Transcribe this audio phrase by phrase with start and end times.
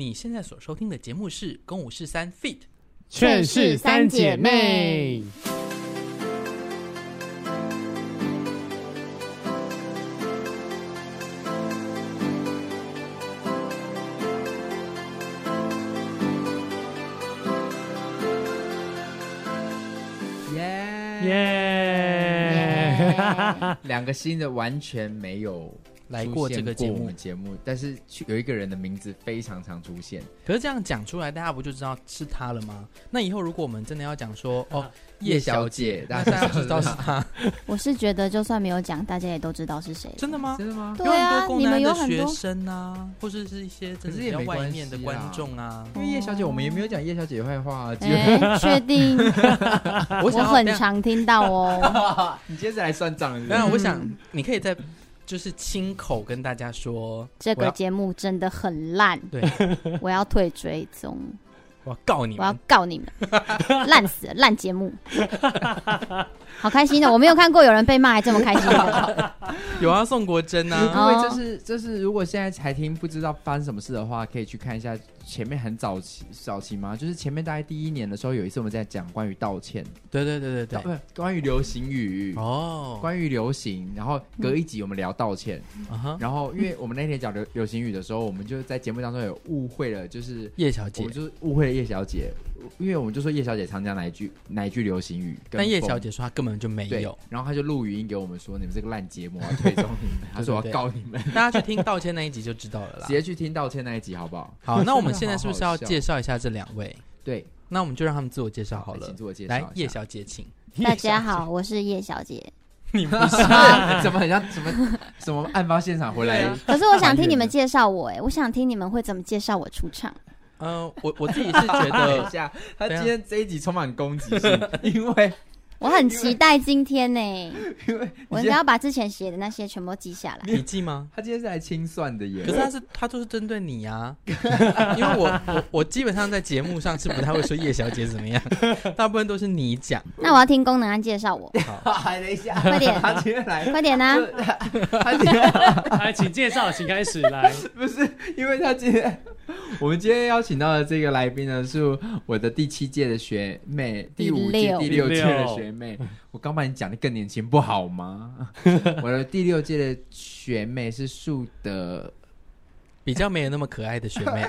[0.00, 2.56] 你现在所收听的节目是《公五是三 Feat.》，
[3.10, 5.22] 劝世三姐妹。
[20.54, 22.96] 耶耶！
[23.82, 25.70] 两个新的完全没有。
[26.10, 27.96] 来过这个节目，我们节目，但是
[28.26, 30.20] 有一个人的名字非常常出现。
[30.44, 32.84] 可是这样讲出来，大家不就知道是他了吗？
[33.10, 34.84] 那以后如果我们真的要讲说，哦，
[35.20, 37.24] 叶小姐，大家知道是他。
[37.64, 40.12] 我是觉得，就算没有讲，大家也都知道是谁。
[40.18, 40.56] 真的吗？
[40.58, 40.96] 真的吗？
[40.98, 45.86] 对啊，你们有很多学生啊，或者是一些真的比较外面的观众啊。
[45.94, 47.94] 因为叶小姐，我们也没有讲叶小姐坏话。
[48.00, 49.16] 哎，确定？
[50.24, 52.36] 我很常听到哦。
[52.48, 53.40] 你接着来算账。
[53.46, 54.00] 那我想，
[54.32, 54.76] 你可以在。
[55.30, 59.40] 就是亲口跟大家说，这个节目真的很烂，对，
[60.02, 61.16] 我要退追踪，
[61.84, 63.06] 我要告你们，我要告你们，
[63.86, 64.92] 烂死了，烂节目，
[66.58, 68.68] 好开心的，我没有看过有人被骂还这么开心。
[68.68, 69.34] 的，
[69.80, 74.98] 有啊，宋国珍啊，因为就是就是如果现在才听不知道发生什么事的话，可以去看一下。
[75.30, 76.96] 前面很早期，早期吗？
[76.96, 82.34] 就是前面大概第一年的时候，有一次我们在讲关于道歉，对对对对对，关于流行语。
[82.34, 92.32] 哦，关于流行，然后隔一集我们聊道歉，嗯、然后因为我们那天讲流流行语的时候，我们就在节目当中有误会了，就是叶小姐，就是误会了叶小姐，
[92.78, 104.54] 因为我们就说叶小姐常讲哪一句哪一句流行语，但叶小姐说她根本就没有，然后她就录语音给我们说，你们这个烂节目我要退出你们，她说我要告你们， 大家去听道歉那一集就知道了啦，直接去听道歉那一集好不好？
[104.64, 105.10] 好，那我们。
[105.20, 106.96] 现在是不是要介绍一下这两位？
[107.22, 109.06] 对，那我们就让他们自我介绍好了。
[109.06, 109.52] 请自我介绍。
[109.52, 110.46] 来，叶小姐，请。
[110.82, 112.42] 大家好，我是叶小姐。
[112.92, 113.36] 你不是？
[114.02, 116.48] 怎么很像什么什么案发现场回来？
[116.66, 120.14] 可是我想听你们介绍我，哎，我想听你们会怎么介绍我出场。
[120.60, 125.32] 嗯，我我自己是觉得， 他今天这一集充满攻击性，因为。
[125.80, 127.50] 我很期待今天呢、欸，
[127.88, 130.40] 因为我应该要把之前写的那些全部记下来。
[130.44, 131.08] 你记吗？
[131.16, 132.44] 他今天是来清算的耶。
[132.44, 134.16] 可是他是他就是针对你呀、啊，
[134.98, 138.42] 因为我我我基本上在节目上是不太会说叶小姐怎么样，
[138.94, 140.02] 大部分都是你讲。
[140.18, 141.50] 那我要听功能安介绍我。
[141.82, 144.18] 好，等一下，快点，他今天来，快点呢。
[145.02, 145.52] 他今天
[145.98, 147.50] 来， 请介绍，请开始来。
[147.74, 148.06] 不是，
[148.36, 149.22] 因为他今天。
[149.80, 155.98] 我们今天邀请到的这个来宾呢，是我的第七届的学妹，第五届、第六届的学妹。
[156.30, 158.48] 我刚把你讲的更年轻，不好吗？
[159.02, 162.12] 我的第六届的学妹是树的，
[163.04, 164.46] 比较没有那么可爱的学妹。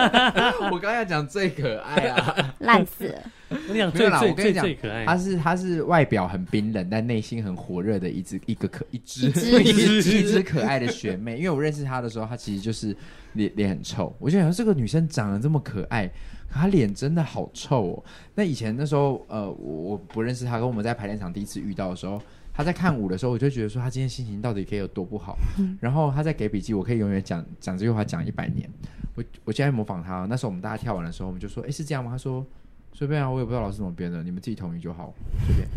[0.72, 3.22] 我刚要讲最可爱啊，烂死了！
[3.68, 11.36] 我讲最最最最可爱，她是她是外表很冰冷，但内心很火热的一只一个可一只一只 一只可爱的学妹。
[11.36, 12.96] 因为我认识她的时候，她其实就是。
[13.34, 16.08] 脸脸很臭，我就想这个女生长得这么可爱，
[16.54, 18.04] 可她脸真的好臭哦。
[18.34, 22.22] 那以前那时候，呃，我我不认识他，跟我们在排练场第一次遇到的时候，
[22.52, 25.36] 他在看舞的时候，我就觉得说他今天心情到底可以有多不好。
[25.58, 28.70] 嗯、然后他在给笔记，我可以永远讲讲这句话讲一百年。
[29.16, 32.12] 我我现在模仿她，那时候我们大家跳完的时候，我们就说，哎，是这样吗？
[32.12, 32.46] 他说
[32.92, 35.12] 随便啊，我也不知道老师怎么编的，你们自己同意就好，
[35.46, 35.68] 随便。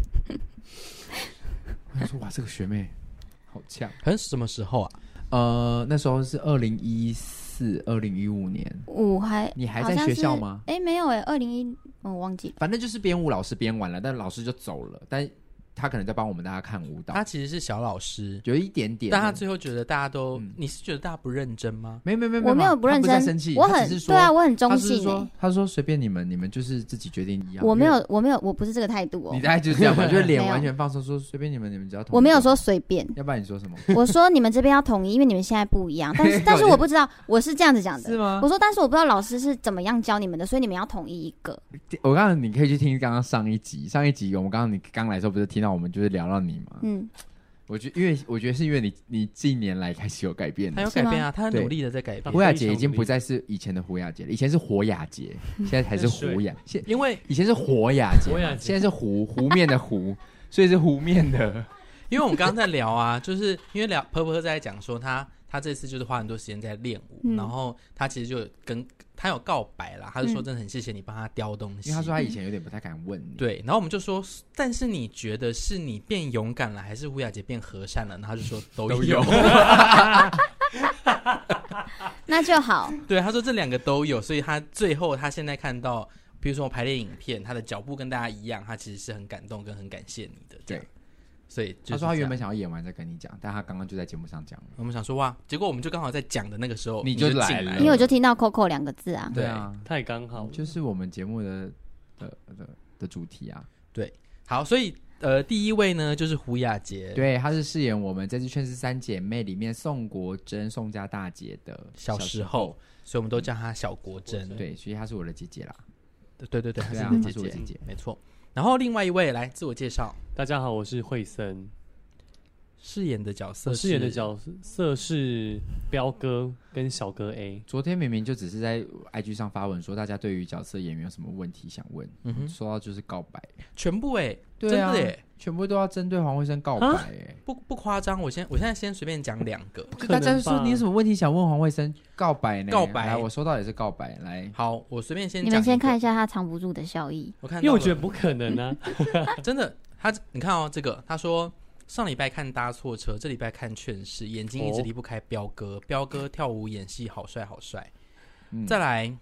[1.99, 2.87] 我说哇，这个学妹
[3.51, 3.89] 好强。
[4.03, 4.89] 可是什么时候啊？
[5.31, 7.46] 呃，那时候是二零一四。
[7.57, 10.61] 是二零一五年，我还你还在学校吗？
[10.67, 12.55] 哎，没有哎，二零一，我忘记了。
[12.59, 15.27] 反正就是编舞老师编完了，但老师就走了，但。
[15.77, 17.13] 他可能在帮我们大家看舞蹈。
[17.13, 19.11] 他其实是小老师，有一点点。
[19.11, 22.01] 但他最后觉得大家都，你是觉得大家不认真吗？
[22.03, 23.55] 没没没有，我没有不认真，生气。
[23.55, 25.29] 我很对啊，我很中性。
[25.39, 27.65] 他说随便你们，你们就是自己决定一样。
[27.65, 29.31] 我没有，我没有，我不是这个态度哦。
[29.33, 32.03] 你大概就是这样嘛，就是脸完全放松，说随便你们，你们只要。
[32.09, 33.77] 我没有说随便，要不然你说什么？
[33.95, 36.13] 我说你们这边要统一，因为你们现在不一样。
[36.17, 38.09] 但是 但是我不知道，我是这样子讲的。
[38.09, 38.39] 是吗？
[38.41, 41.57] 我说但是我不知道老师是怎么样教你们的，所以你们要统一一个。
[42.01, 46.79] 我刚刚你可以去听刚刚上一集，上一集我们刚刚你刚来的时候不是听到我们就是聊到你嘛。
[46.83, 47.09] 嗯，
[47.67, 52.31] 我觉因为我觉得是因为你你近年来开始有改变，他有改变啊，他很努力的在改变。
[52.33, 56.55] 胡雅洁已经不再是以前的胡雅洁了，以前是火雅洁， 现在才是胡雅。
[56.65, 60.15] 现因为以前是火雅洁，现在是湖湖面的湖，
[60.49, 61.65] 所以是湖面的。
[62.09, 68.85] 因为我们刚刚在聊啊，就是因为聊婆婆在讲说他他这次就是花很多时间在练舞，然后他其实就跟。
[69.17, 73.33] 他有告白啦，他就说真的很谢谢你帮他雕东西，因为他说他以前有点不太敢问你。
[73.35, 74.23] 对，然后我们就说，
[74.55, 78.15] 但是你觉得是你变勇敢了，还是胡雅洁变和善了？
[78.19, 79.21] 然后他就说都有，都有
[82.27, 82.93] 那就好。
[83.07, 86.07] 对，他说这两个都有，所以他最后他现在看到，
[86.39, 90.57] 比如说我排练影片，他的脚步跟大家一样，他其实是很感动跟很感谢你的。
[90.65, 90.81] 对，
[91.49, 94.67] 所以就他说他原本想要演完再跟你讲，但他刚刚就在节目上讲了。
[94.75, 97.79] 我们想说哇，结果我们就刚好在讲的那个时候你就就来了。
[97.79, 101.71] 因为我就听到 Coco 两个字啊，对啊，太刚好了，就是我们节目的
[102.17, 103.63] 的的的主题啊。
[103.93, 104.13] 对
[104.45, 115.75] 好，所以呃，第一位呢就是胡雅洁，，对，她是饰演我们这次《劝世三姐妹》里面宋国珍、宋家大姐的小时候，所以我们都叫她小国珍，对，所以她是我的姐姐啦。
[116.49, 118.15] 对对对，她是你的姐姐，没错。
[118.57, 121.69] 然后另外一位来自我介绍，大家好，我是惠森，
[122.79, 125.59] 饰演的角色我饰演的角色是
[125.89, 127.61] 彪哥跟小哥 A。
[127.65, 133.41] 昨天明明就只是在 IG 上发文说，大家对于角色演员有什么问题想问，嗯哼说到就是告白，
[133.75, 134.93] 全部哎，真对啊
[135.39, 137.35] 全部都要针对黄慧生告白、啊哎。
[137.45, 139.83] 不不夸张，我先我现在先随便讲两个。
[140.07, 142.71] 大家说你有什么问题想问黄慧生告白呢？
[142.71, 147.33] 告白来，我收到也是告白，来，好，我随便先你们先看一，下他藏不住的笑意。
[147.41, 148.75] 我看到，因为我觉得不可能啊，
[149.43, 151.51] 真的，他你看哦，这个他说
[151.87, 157.91] 上礼拜看搭错车，这礼拜看劝世，眼睛一直离不开彪哥，彪哥 跳舞演戏好帅好帅。
[158.51, 159.17] 嗯再来，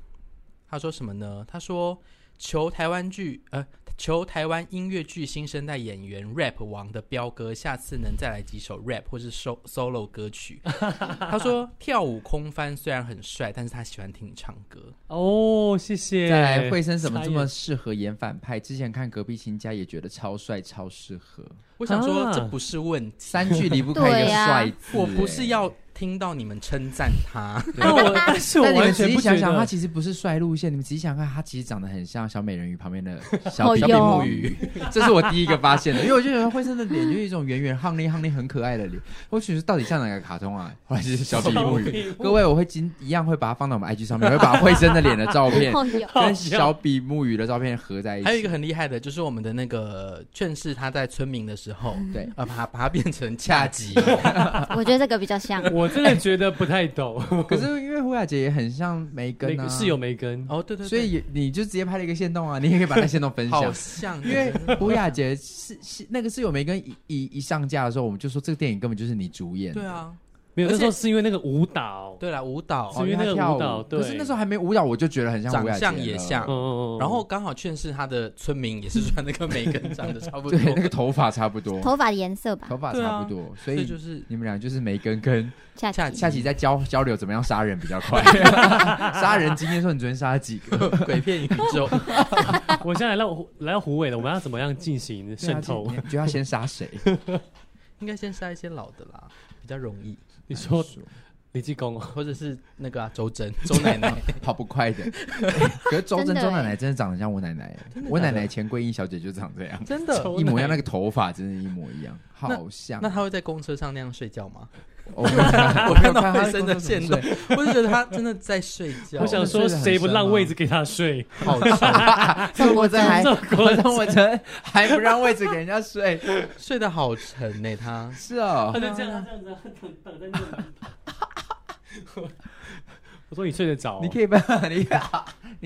[0.67, 1.45] 他说什么呢？
[1.47, 1.97] 他说
[2.37, 3.65] 求台湾剧呃。
[3.97, 10.59] 求台湾音乐剧新生代演员 rap 王的彪哥，下次能再来几首 rap 或是 so solo 歌曲。
[11.17, 14.93] 他说跳舞空翻虽然很帅，但是他喜欢听你唱歌。
[15.07, 16.27] 哦，谢谢。
[16.27, 18.59] 再来，惠生怎么这么适合演反派？
[18.59, 21.45] 之前看隔壁亲家也觉得超帅，超适合。
[21.77, 27.61] 我想说啊这不是问题，三句离不开一个帅字、我不是哎要听到你们称赞他。
[27.79, 29.65] 但我 但是我完全不想想，他。
[29.65, 30.69] 其实不是帅路线。
[30.71, 33.17] 你们仔细想想看，他其实长得很像小美人鱼旁边的
[33.49, 34.53] 小比目鱼，
[34.91, 36.01] 这是我第一个发现的。
[36.01, 39.01] 因为我就觉得慧生的脸就是一种圆圆、夯丽、夯丽、很可爱的脸。
[39.29, 40.73] 我觉得到底像哪个卡通啊？
[40.85, 42.11] 后来就是小比目鱼。
[42.19, 45.73] 各位，我会今一样会把它放到我们 IG 上面，我会把慧生的脸的照片
[46.13, 48.25] 跟小比目鱼的照片合在一起。
[48.25, 53.93] 还有一个很厉害的，就是我们的那个劝世，他在村民的时候， 对，呃，把它把它变成恰吉，
[54.75, 55.63] 我觉得这个比较像。
[55.73, 63.73] 我真的觉得不太懂，可是因为胡雅姐也很像梅根啊，梅是有梅根，哦，对对对，所以你就直接拍了一个线动啊，你也可以把那线动分好享。
[63.73, 69.73] 像，因为胡雅姐是是那个是有梅根一一一上架的时候，我们就说这个电影根本就是你主演。
[69.73, 70.11] 对啊，
[70.55, 73.99] 没有那时候是因为那个舞蹈，对啦，舞蹈哦，是因为那个舞蹈对。
[73.99, 76.45] 可是那时候还没舞蹈，我就觉得很像长相也像
[76.97, 82.67] 然后刚好劝世他的村民也是穿那个梅根长得差不多， 对，那个头发差不多，头发的颜色吧。
[82.69, 88.23] 头，发差不多，所以就是你们俩就是梅根跟恰恰吉下期在交交流怎么样杀人比较快，
[89.19, 90.89] 杀人经验说你昨天杀了几个？
[91.05, 91.85] 鬼片宇宙，
[92.85, 95.83] 我现在来到来到虎尾了，我们要怎么样进行渗透？
[95.87, 96.01] 对啊？
[96.01, 96.89] 你觉得要先杀谁？
[97.99, 99.23] 应该先杀一些老的啦，
[99.61, 100.85] 比较容易，你说
[101.53, 105.03] 李济公哦，或者是那个啊 周真周奶奶，跑不快的，
[105.85, 106.45] 可是周真真的欸。
[106.45, 107.75] 周奶奶真的长得像我奶奶，
[108.09, 110.21] 我奶奶钱桂英小姐就长这样，真的。
[110.37, 112.99] 一模一样，那个头发真的，一模一样，好像。
[113.01, 114.67] 那她会在公车上那样睡觉吗？
[115.13, 119.21] 我没有看我看到我没有看他慧生的线动，我就觉得他真的在睡觉。
[119.21, 121.25] 我想说，谁不让位置给他睡？
[121.43, 121.69] 好臭，
[122.53, 126.19] 宋国珍还宋国珍宋国珍还不让位置给人家睡，
[126.57, 128.79] 睡得好沉呢、他是哦他。
[128.79, 129.71] 就这样，他这样子
[130.03, 132.29] 等等在那里。
[133.29, 133.99] 我说你睡得着？
[134.03, 134.87] 你可以分，你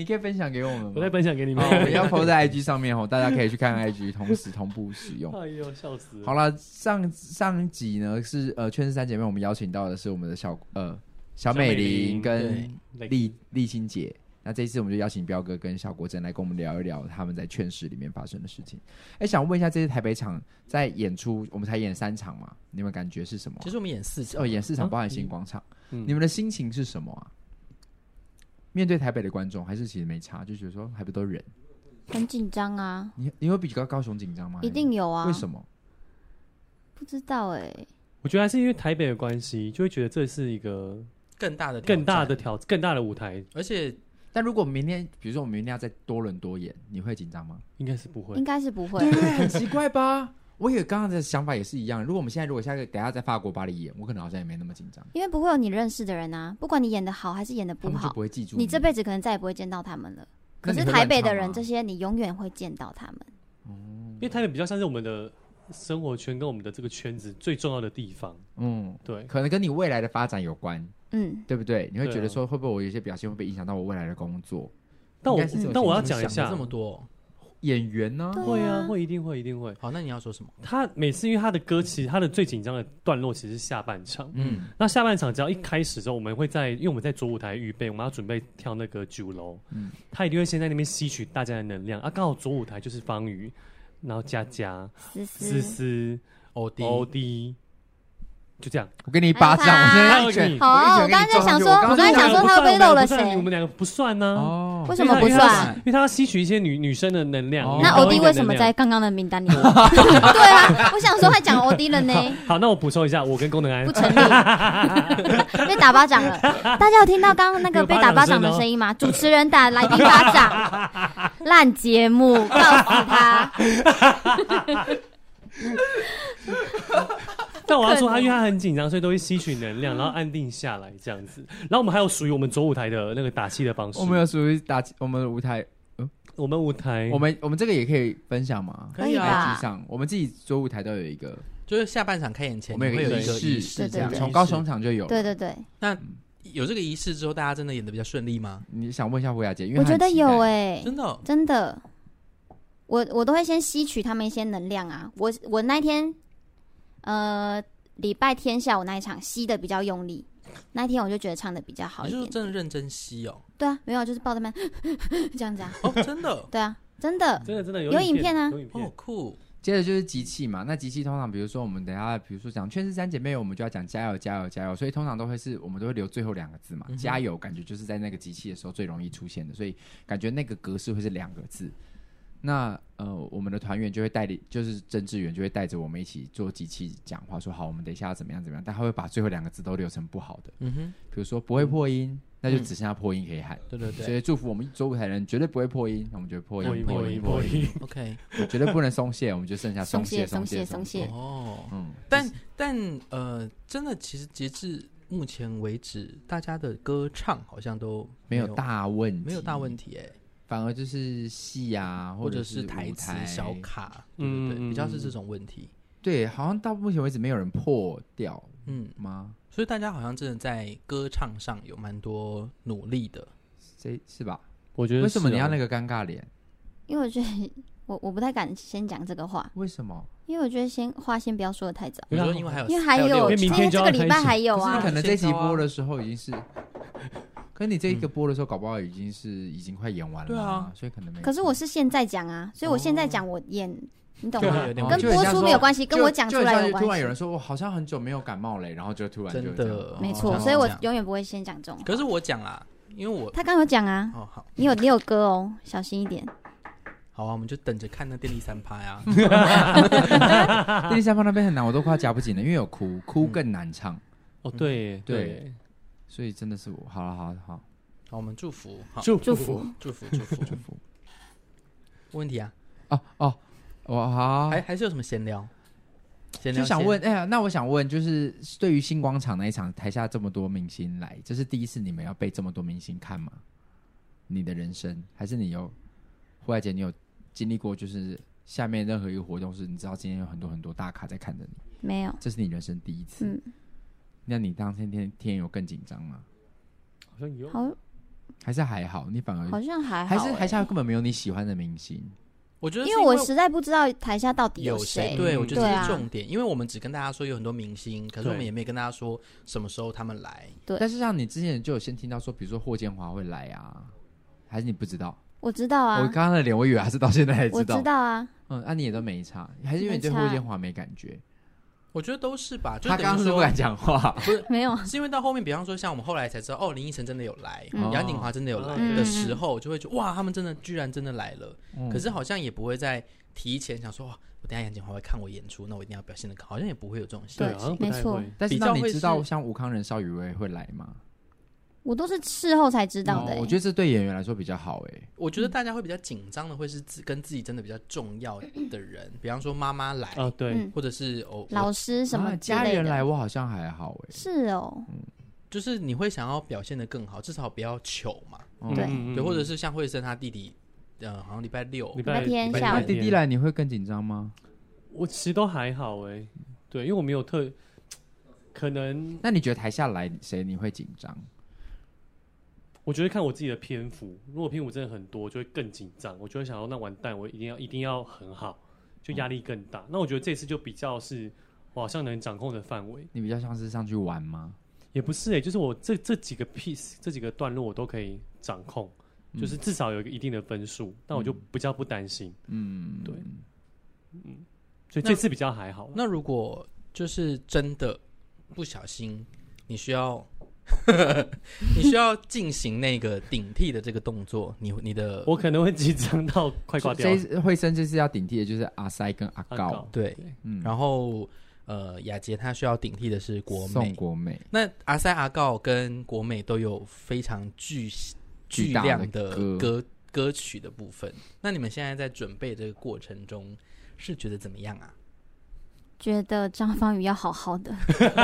[0.00, 0.92] 你可以分享给我们吗？
[0.96, 1.62] 我再分享给你们。
[1.62, 5.30] 好我们要 po 在 IG 上面哦，大家可以去看 IG，同时同步使用。
[5.38, 6.24] 哎呦，笑死了！
[6.24, 10.98] 好了，上上一集呢是呃《圈世三姐妹》，我们邀请到的是我们的小呃
[11.36, 14.16] 小美玲玲跟对丽丽欣姐。
[14.42, 18.80] 那这一次我们就邀请彪哥跟小国珍来跟我们聊一聊他们在劝世里面发生的事情。
[19.18, 22.50] 哎，想问一下，这次台北场在演出，我们才演三场嘛？
[22.70, 23.62] 你们感觉是什么啊？
[23.64, 25.62] 其实我们演四场哦，演四场，啊包含新广场。
[25.90, 27.26] 嗯你们的心情是什么啊？
[28.72, 31.42] 面对台北的观众，还是其实没差，就觉得说还不都人？
[32.08, 34.60] 很紧张啊，你你会比高高雄紧张吗？
[34.62, 35.26] 一定有啊。
[35.26, 35.64] 为什么？
[36.94, 37.86] 不知道哎、
[38.22, 41.02] 我觉得还是因为台北的关系，就会觉得这是一个
[41.38, 43.94] 更大的更大的挑挑、更大的舞台，而且
[44.32, 47.60] 但如果明天，比如说我们明天要在多伦多演，你会紧张吗？
[47.78, 48.44] 应该是不会应。
[48.44, 49.00] 该是不会。
[49.00, 50.34] 对，很奇怪吧？
[50.60, 52.04] 我也刚刚的想法也是一样。
[52.04, 60.28] 如果我们现在如果下个等下在法国巴黎演，我可能好像也没那么紧张，因为不会有你认识的人啊，不管你演的好还是演的不好他们就不，会记住你这辈子可能再也不会见到他们了。
[60.60, 63.20] 可是台北的人，这些你永远会见到他们。
[63.66, 65.32] 因为台北比较像是我们的
[65.72, 68.36] 生活圈跟我们的这个圈子最重要的地方。
[68.58, 71.90] 嗯，对，可能跟你未来的发展有关，嗯，对不对？
[71.90, 74.70] 你会觉得说，会不会我有一些表现会被影响到我未来的工作？
[75.22, 77.02] 但我但我要讲一下这么多。
[77.60, 78.30] 演员呢？
[78.34, 79.74] 对会啊，会一定会一定会。
[79.78, 80.50] 好，那你要说什么？
[80.62, 84.30] 他每次因为他的歌，其实他的最紧张的段落其实是下半场。
[84.34, 92.08] 嗯，那下半场只要一开始之后，我们会在，因为我们在左舞台预备，我们要准备跳那个九楼，嗯他一定会先在那边吸取大家的能量啊。
[92.08, 93.52] 刚好左舞台就是方瑜，
[94.00, 96.20] 然后佳佳、思思思，思，
[96.54, 97.54] 欧弟，欧弟，
[98.60, 98.86] 就这样。
[99.04, 100.58] 我给你一巴掌，哎我现在他一拳。
[100.60, 104.26] 好啊我刚才在想说我刚才想说他会不会漏了谁我们两个不算呢。
[104.26, 105.74] 哦，为什么不算？
[105.78, 107.66] 因为他要吸取一些女女生的能量。
[107.82, 108.70] 那欧弟为什么在？
[108.72, 109.60] 刚刚的名单里面？
[109.62, 112.14] 对啊，我想说他讲欧弟了呢，
[112.46, 114.14] 好，那我补充一下，我跟功能安不成立，
[115.66, 116.38] 被打巴掌了。
[116.78, 118.94] 大家有听到刚刚那个被打巴掌的声音吗？
[118.94, 120.90] 主持人打来宾巴掌，
[121.44, 123.50] 烂节目，告死他！
[127.70, 131.46] 但我要说他，因为他很紧张，所以都会吸取能量，然后安定下来这样子。
[131.60, 134.00] 然后我们还有属于我们左舞台的那个打气的方式。
[134.00, 135.64] 我们有属于打我们的舞台，
[136.34, 138.88] 我们舞台，我们我们这个也可以分享吗？
[138.92, 145.06] 可以啊，上，我们自己左舞台都有一个，就是下半场开演前，我们有会有一个个仪式仪式，这样对对对从高雄场就有。
[145.06, 145.96] 对对对，那
[146.42, 148.62] 有这个仪式之后，大家真的演的比较顺利吗？
[148.70, 151.80] 你想问一下胡雅姐，因为我觉得有哎，哎，真的哦，真的，
[152.86, 155.12] 我我都会先吸取他们一些能量啊。
[155.16, 156.12] 我我那天，
[157.02, 157.62] 呃，
[157.96, 160.26] 礼拜天下午那一场吸的比较用力，
[160.72, 162.30] 那一天我就觉得唱的比较好你是一点。
[162.30, 163.42] 真的认真吸哦？
[163.58, 164.68] 对啊，没有，就是抱在那边
[165.36, 165.72] 这样子啊。
[165.82, 167.42] 哦，真的 对啊，真的。
[167.44, 179.76] 真的真的有有影片啊哦有影片，酷，接着就是集气嘛，那集气通常比如说我们等一下，比如说讲劝世三姐妹，我们就要讲加油加油加油，所以通常都会是我们都会留最后两个字嘛，嗯加油感觉就是在那个集气的时候最容易出现的，所以
[180.06, 181.70] 感觉那个格式会是两个字。
[182.40, 193.58] 那呃，我们的团员就会带领，就是政治员就会带着我们一起做机器讲话，说好，我们等一下要怎么样怎么样，但他会把最后两个字都留成不好的，嗯哼，比如说不会破音，那就只剩下破音可以喊。
[193.68, 194.04] 对对对。
[194.04, 197.68] 所以祝福我们周舞台人绝对不会破音，那我们就破音破音破音破音。
[197.80, 198.16] OK，
[198.48, 210.06] 绝对不能松懈，我们就剩下松懈松懈懈松懈哦，嗯，但但呃，真的，其实截至目前为止，大家的歌唱好像都没有大问题，没有大问题哎，
[210.50, 215.70] 反而就是戏啊，或者是是台词小卡，对嗯对对，嗯比较是这种问题，
[216.02, 219.32] 对，好像到目前为止没有人破掉嗯，吗？
[219.48, 223.24] 所以大家好像真的在歌唱上有蛮多努力的，
[223.78, 224.40] 谁是吧？
[224.74, 225.68] 我觉得为什么你要那个？
[225.68, 226.26] 尴尬脸？
[226.88, 227.52] 因为我觉得
[227.86, 230.04] 我我不太敢先讲这个话，为什么？
[230.26, 234.90] 因为我觉得先话先不要说的太早，比如说因为还有因为还有，因为这个礼拜还有啊可。
[234.90, 236.32] 能这一集播的时候已经是，
[237.60, 241.20] 可是你这一个播的时候，搞不好已经是已经快演完了，对啊，所以可能没。
[241.20, 243.70] 可是我是现在讲啊，所以我现在讲我演，
[244.22, 244.66] 你懂吗？
[244.88, 246.98] 跟播出没有关系，跟我讲出来有就很像突然。
[246.98, 251.78] 有人说，我好像很久没有感冒嘞，然后就突然就真这样的哦没错，哦所以我永远不会先讲这种。
[251.84, 252.64] 可是我讲啦，
[252.96, 256.26] 因为我他刚刚有讲啊，哦好你有你有歌哦，小心一点。
[257.12, 259.02] 好啊，我们就等着看那电力三趴啊，
[260.88, 263.94] 电力三趴那边很难，我都快要夹不紧了，因为有哭，哭更难唱，
[264.40, 265.52] 哦，对对对，
[266.10, 266.86] 所以真的是我。
[266.88, 267.60] 好了，好了，好，
[268.10, 270.76] 好，我们祝福，好，祝祝福祝福，祝福，祝福。
[272.10, 272.52] 问题啊，
[272.88, 273.38] 哦哦，
[273.84, 275.48] 我好，还还是有什么闲聊？
[276.40, 283.32] 闲聊先就想问，哎呀，那我想问，就是对于星光场那一场，台下这么多明星来，这是第一次你们要被这么多明星看吗？
[284.26, 285.72] 你的人生，还是你有，
[286.40, 286.92] 胡来姐，你有
[287.32, 293.24] 经历过，就是下面任何一个活动，是你知道今天有很多很多大咖在看着你，没有，这是你人生第一次。
[293.24, 293.52] 嗯，
[294.30, 296.20] 那你当天天天有更紧张吗？
[297.10, 297.50] 好像有。
[297.50, 297.68] 好，
[298.44, 299.08] 还是还好？
[299.10, 300.18] 你反而好像还好欸。
[300.18, 302.00] 还是台下根本没有你喜欢的明星。
[302.60, 305.16] 我觉得是因为我实在不知道台下到底有谁。
[305.16, 310.48] 对，我觉得这是重点，因为我们只跟大家说有很多明星，可是我们也没跟大家说什么时候他们来。
[310.64, 313.84] 对但是像你之前就有先听到说，比如说霍建华会来啊，
[314.46, 315.18] 还是你不知道？
[315.40, 317.78] 我知道啊我啊，刚刚的脸，我以为还是到现在才知道。
[317.78, 321.18] 知道啊，嗯，那、你也都没差，还是因为你对霍建华没感觉？
[321.92, 324.12] 我觉得都是吧，就他刚刚是不敢讲话。
[324.12, 331.56] 不是， 没有，是因为到后面，比方说像我们后来才知道，哦，林依晨真的有来，嗯杨景华真的有来嗯的时候，就会觉得哇，他们真的居然真的来了。
[331.76, 333.04] 嗯可是好像也不会在
[333.34, 338.32] 提前想说，哇，我等下杨景华会看我演出，那我一定要表现的好，好像也不会有这种心对，好像不没错太会。
[338.38, 340.94] 但是那你知道像吴康仁、邵雨薇会来吗？
[341.82, 343.38] 我都是事后才知道的欸。
[343.38, 345.00] 哦我觉得这对演员来说比较好哎。
[345.16, 354.10] 我觉得大家会比较紧张的，会是自跟自己真的比较重要的人，比方说妈妈来，啊，对，嗯或者是哦，老我师什么家人来，我好像还好哎。
[354.10, 354.84] 是哦，
[355.50, 358.38] 就是你会想要表现的更好，至少不要糗嘛。
[358.58, 360.54] 哦对嗯对，或者是像惠生他弟弟，
[360.98, 364.30] 呃，好像礼拜六礼拜天礼拜下午那弟弟来你会更紧张吗？
[364.92, 366.26] 我其实都还好哎，
[366.68, 367.50] 对，因为我没有特，
[368.52, 371.16] 可能那你觉得台下来谁你会紧张？
[372.90, 376.18] 我觉得看我自己的篇幅，如果篇幅真的很多，就会更紧张。
[376.18, 378.60] 我就会想要，那完蛋，我一定要一定要很好，
[379.00, 379.86] 就压力更大。
[379.88, 381.30] 那我觉得这次就比较是
[381.72, 384.52] 我好像能掌控的范围，你比较像是上去玩吗？
[384.92, 388.90] 也不是哎、就是我这这几个 piece 这几个段落我都可以掌控，
[389.38, 392.34] 就是至少有一个一定的分数，但我就比较不担心。
[392.48, 393.14] 嗯，对，
[394.14, 394.44] 嗯
[394.88, 395.88] 所以这次比较还好。
[395.94, 397.96] 那如果就是真的
[398.52, 399.24] 不小心，
[399.68, 400.26] 你需要
[401.76, 407.16] 你需要进行那个顶替的这个动作，你你的我可能会紧张到快挂掉。
[407.16, 411.28] 这惠生这次要顶替的就是阿塞跟阿告，对，嗯，然后
[411.66, 417.90] 呃雅洁她需要顶替的是国美，宋国美，那阿塞阿告跟国美都有非常巨
[418.48, 419.84] 巨量的的歌歌。
[420.12, 421.14] 歌曲的部分。
[421.40, 423.56] 那你们现在在准备这个过程中，
[423.96, 424.92] 是觉得怎么样啊？
[426.00, 427.70] 觉得张方宇要好好的，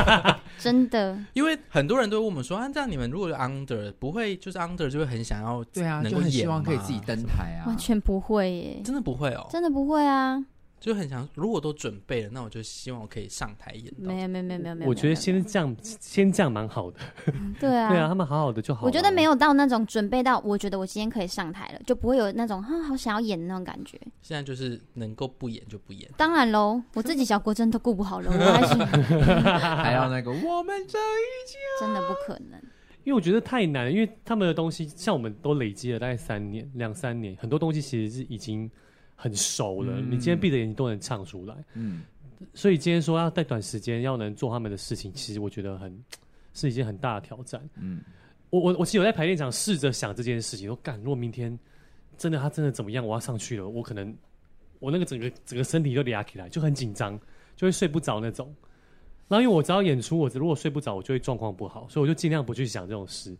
[0.58, 1.16] 真的。
[1.34, 10.42] 因为很多人都问我们说，啊，这样你们如果 under 不会就是 under 就会很想要对啊，能够就很希望可以自己登台啊，完全不会耶，真的不会哦，真的不会啊！
[10.78, 13.92] 就很想如果都准备了，那我就希望我可以上台演。
[13.96, 16.98] 没有没有没有没有没有，我觉得先这样，先这样蛮好的。
[17.58, 18.86] 对啊 对啊，他们好好的就好。
[18.86, 23.98] 我觉得没有到那种准备到，我觉得我今天可以上台了，就不会有那种哈好想要演的那种感觉。
[24.22, 26.08] 现在就是能够不演就不演。
[26.16, 28.74] 当然喽，我自己小国真的顾不好了，我还是
[29.82, 31.58] 还要那个我们这一家。
[31.80, 32.60] 真的不可能。
[33.02, 38.68] 因为我觉得太难了，因为他们的东西像我们都累积了大概三年、两三年，很多东西其实是已经
[39.16, 40.00] 很熟了。
[40.00, 42.02] 嗯你今天闭着眼睛都能唱出来，嗯，
[42.54, 45.98] 所以今天说要在短时间要能做他们的事情，其实我觉得很
[46.54, 47.60] 是一件很大的挑战。
[47.80, 48.00] 嗯，
[48.50, 51.58] 我我我其实有在排练场试着想这件事情，说干，如果明天
[52.16, 54.14] 真的他真的怎么样，我要上去了，我可能
[54.78, 57.18] 我那个整个整个身体都压起来，就很紧张，
[57.56, 58.54] 就会睡不着那种。
[59.28, 63.36] 然后因为我知道演出，我如果睡不着，我就会状况不好，所以我就尽量不去想这种事。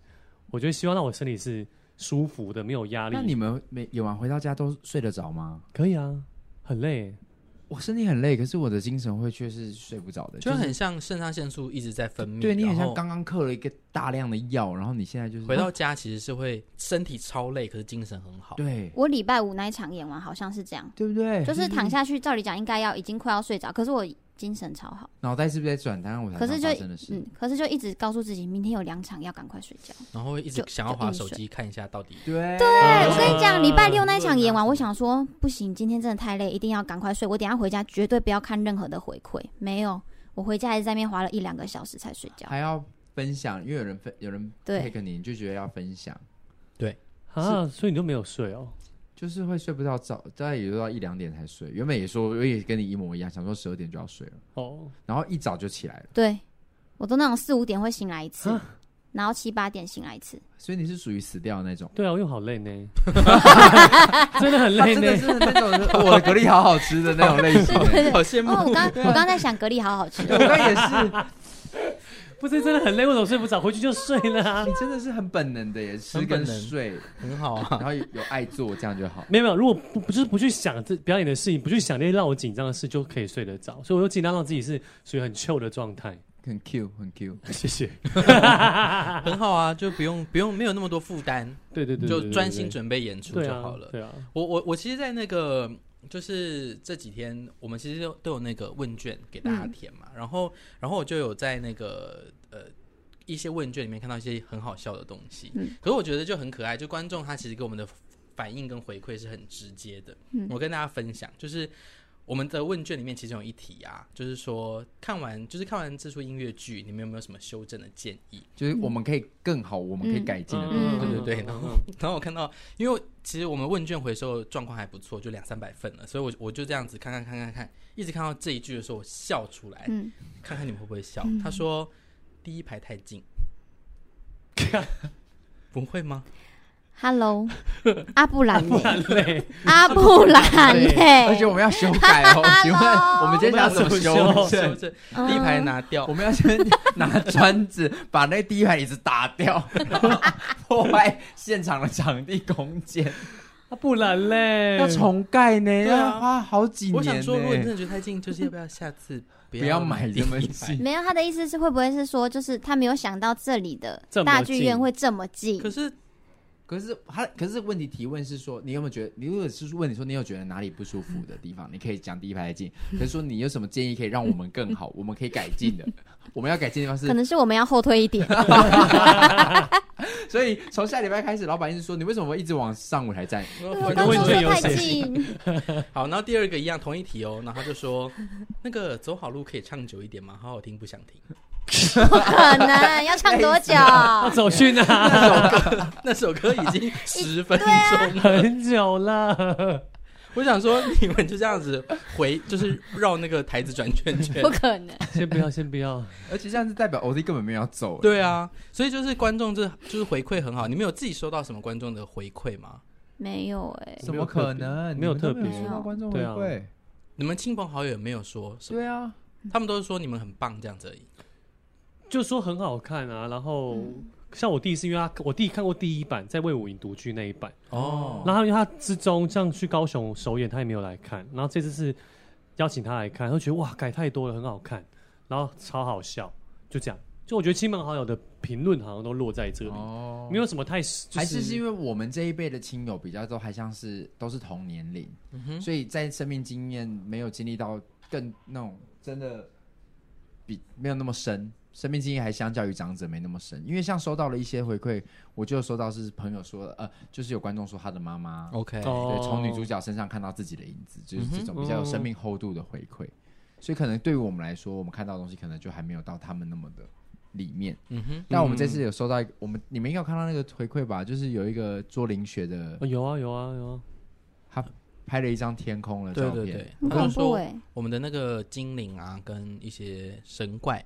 [0.51, 3.17] 我觉得希望让我身体是舒服的，没有压力。
[3.17, 5.63] 那你们每演完回到家都睡得着吗？
[5.73, 6.15] 可以啊，
[6.63, 7.15] 很累。
[7.69, 12.41] 我身体很累，可是我的精神会却是睡不着的，就很像肾上腺素一直在分泌。
[12.41, 18.55] 对你很像刚刚嗑了一个大量的药，然后你现在就是回到家其实是会身体超累，可是精神很好。
[18.55, 21.45] 对我礼拜五那一场演完好像是这样，对不对？
[21.45, 24.07] 就是躺下去，照理讲应该要已经快要睡着，可是我
[24.37, 26.01] 精神超好，脑袋是不是在转？
[26.03, 26.69] 当然我才可是就。
[27.11, 29.95] 嗯，可是就一直告诉自己明天有两场要赶快睡觉。
[30.13, 32.17] 然后会一直想要滑手机看一下到底。
[32.25, 37.27] 对对，我跟你讲，礼拜六那一场演完，嗯我想说不行，今天真的太累，一定要赶快睡。
[37.27, 40.01] 我等下回家绝对不要看任何的回馈，没有，
[40.35, 42.47] 我回家还是在那边滑了一两个小时才睡觉。
[42.49, 46.19] 还要分享，因为有人分有人对 take 你，你就觉得要分享，
[46.77, 46.99] 对
[47.33, 48.69] 啊，所以你都没有睡哦？
[49.17, 51.69] 就是会睡不到早，大概也就到一两点才睡。
[51.71, 56.07] 原本也说我也跟你一模一样，想说十二点就要睡了，哦，然后一早就起来了。
[56.13, 56.39] 对，
[56.99, 58.63] 我都那种四五点会醒来一次，啊
[59.13, 60.39] 然后七八点醒来一次。
[60.59, 61.91] 所以你是属于死掉的那种。
[61.95, 62.71] 对啊，我又好累呢，
[64.39, 65.17] 真的很累他真的呢。
[65.17, 65.71] 是那种
[66.05, 67.79] 我的蛤蜊好好吃的那种类型。
[67.89, 71.25] 对对好羡慕哦，我刚我刚在想蛤蜊好好吃我刚也是，
[72.39, 73.61] 不是真的很累，为什么睡不着？
[73.61, 74.73] 回去就睡了啊 你。
[74.75, 77.85] 真的是很本能的耶，吃跟很本能睡，很好啊然。
[77.85, 79.25] 后有有爱做，这样就好。
[79.29, 83.83] 没有没有，如果不不就是不去想这表演的事情，不去想那些让我紧张的事，就可以睡得着。
[83.83, 86.19] 所以我就尽量让自己是属于很 chill 的状态。
[86.45, 87.37] 很 Q，很 Q。
[87.51, 87.91] 谢谢。
[89.25, 91.45] 很好啊，就不用不用没有那么多负担，
[91.75, 93.89] 对对对，对就专心准备演出就好了。
[93.91, 95.69] 对啊，我我我其实，在那个
[96.09, 102.65] 就是这几天，我们其实都都有那个问卷给大家填嘛，然后然后我就有在那个呃
[103.27, 107.87] 一些问卷里面看到一些很好笑的东西，嗯可是我觉得就很可爱，就观众他其实给我们的
[108.35, 110.17] 反应跟回馈是很直接的。
[110.33, 111.69] 嗯我跟大家分享，就是
[112.27, 118.43] 我们的问卷里面其中有一题啊，就是说看完就是看完这出音乐剧，你们有没有什么修正的建议？
[118.57, 121.01] 就是我们可以更好，我们可以改进的地嗯方。
[121.01, 130.11] 对对对嗯嗯嗯然后我看到，因为其实我们问卷回收状况还不错，就两三百份了，所以我我就这样子看看看看看，一直看到这一句的时候，我笑出来，嗯，
[130.43, 131.23] 看看你们会不会笑。
[131.25, 131.89] 嗯他说
[132.43, 133.23] 第一排太近，
[135.71, 136.25] 不会吗？
[136.99, 137.47] Hello，
[138.15, 138.79] 阿布兰呢？
[138.79, 139.45] 很累。
[139.67, 141.27] 阿布兰嘞？
[141.29, 142.43] 而且我们要修改哦。
[142.65, 142.83] 请问
[143.21, 144.49] 我们接下来要怎么修
[145.27, 146.59] 第一排拿掉我，们要先
[146.95, 149.63] 拿砖子把那第一排椅子打掉，
[150.67, 153.13] 破坏现场的场地空间，
[153.69, 156.95] 啊，不然嘞，要重盖呢，要花好几年。
[156.97, 160.83] 我想说，如果你真的觉得太近，就是要不要下次不不要买这么第一排近？
[160.83, 165.71] 没有，他的意思是会不会是说，就是他没有想到这里的大剧院近会这么近可？
[165.71, 165.93] 是
[166.67, 169.13] 可是他，可是问题提问是说，你有没有觉得？
[169.15, 172.71] 你如果是问你说你有觉得哪里不舒服的地方，你可以讲第一排近。
[172.99, 175.87] 可是说你有什么建议可以让我们更好，我们可以改进的？
[176.33, 178.27] 我们要改进的地方是，可能是我们要后退一点。
[180.29, 183.45] 所以从下礼拜开始，老板一直说你为什么会一直往上舞台站？
[183.63, 185.25] 我刚说的太近，
[185.95, 188.11] 好，然后第二个一样同一题哦，然后他就说
[188.63, 190.37] 那个走好路可以唱久一点吗？
[190.43, 191.21] 好好听不想听。
[192.09, 193.75] 不可能要唱多久？
[193.75, 195.93] 要走训啊？
[196.05, 199.83] 那首歌已经十分啊钟了，很久了。
[200.35, 201.83] 我想说，你们就这样子
[202.15, 204.51] 回，就是绕那个台子转圈圈不。
[204.51, 204.95] 可能。
[205.13, 206.05] 先不要，先不要。
[206.31, 207.99] 而且这样子代表欧弟根本没有要走。
[208.03, 210.69] 对啊，所以就是观众这就是回馈很好。
[210.69, 212.81] 你们有自己收到什么观众的回馈吗？
[213.17, 214.95] 没有哎、怎么可能？
[214.99, 216.63] 没有特别收到观众回对馈。
[217.17, 218.79] 你们亲朋好友有没有说什么？
[218.79, 219.11] 对啊，
[219.51, 221.01] 他们都是说你们很棒这样子而已。
[222.09, 223.79] 就说很好看啊，然后、
[224.33, 228.23] 像我弟是因为他我弟看过第一版，在魏武营独居那一版，哦。
[228.27, 231.95] 然后因为他之中像去高雄首演，他也没有来看，然后这次是
[232.57, 234.85] 邀请他来看，他就觉得哇改太多了，很好看，
[235.29, 236.33] 然后超好笑，
[236.69, 236.99] 就这样。
[237.27, 245.11] 就我觉得亲朋好友的评论好像都落在这里，哦，没有什么太、就是、还是是因为我们这一辈的亲友比较都还像是都是同年龄，
[245.61, 249.45] 所以在生命经验没有经历到更那种真的
[250.47, 253.63] 比没有那么深，生命经验还相较于长者没那么深。
[253.67, 255.03] 因为像收到了一些回馈，
[255.35, 263.07] 我就收到是朋友说，呃，就是有观众说他的妈妈，OK，哦对，从女主角身上看到自己的影子，就是这种比较有生命厚度的回馈。
[263.61, 266.83] 所以可能对于我们来说，我们看到的东西可能就还没有到他们那么的。
[267.33, 271.05] 里面，嗯哼，但我们这次有收到一个，我们你们应该有看到那个回馈吧？
[271.05, 273.81] 就是有一个卓林学的，哦有啊有啊有啊，
[274.49, 274.65] 他
[275.05, 277.39] 拍了一张天空的照片，对对对，很他就说
[277.75, 280.83] 我们的那个精灵啊，跟一些神怪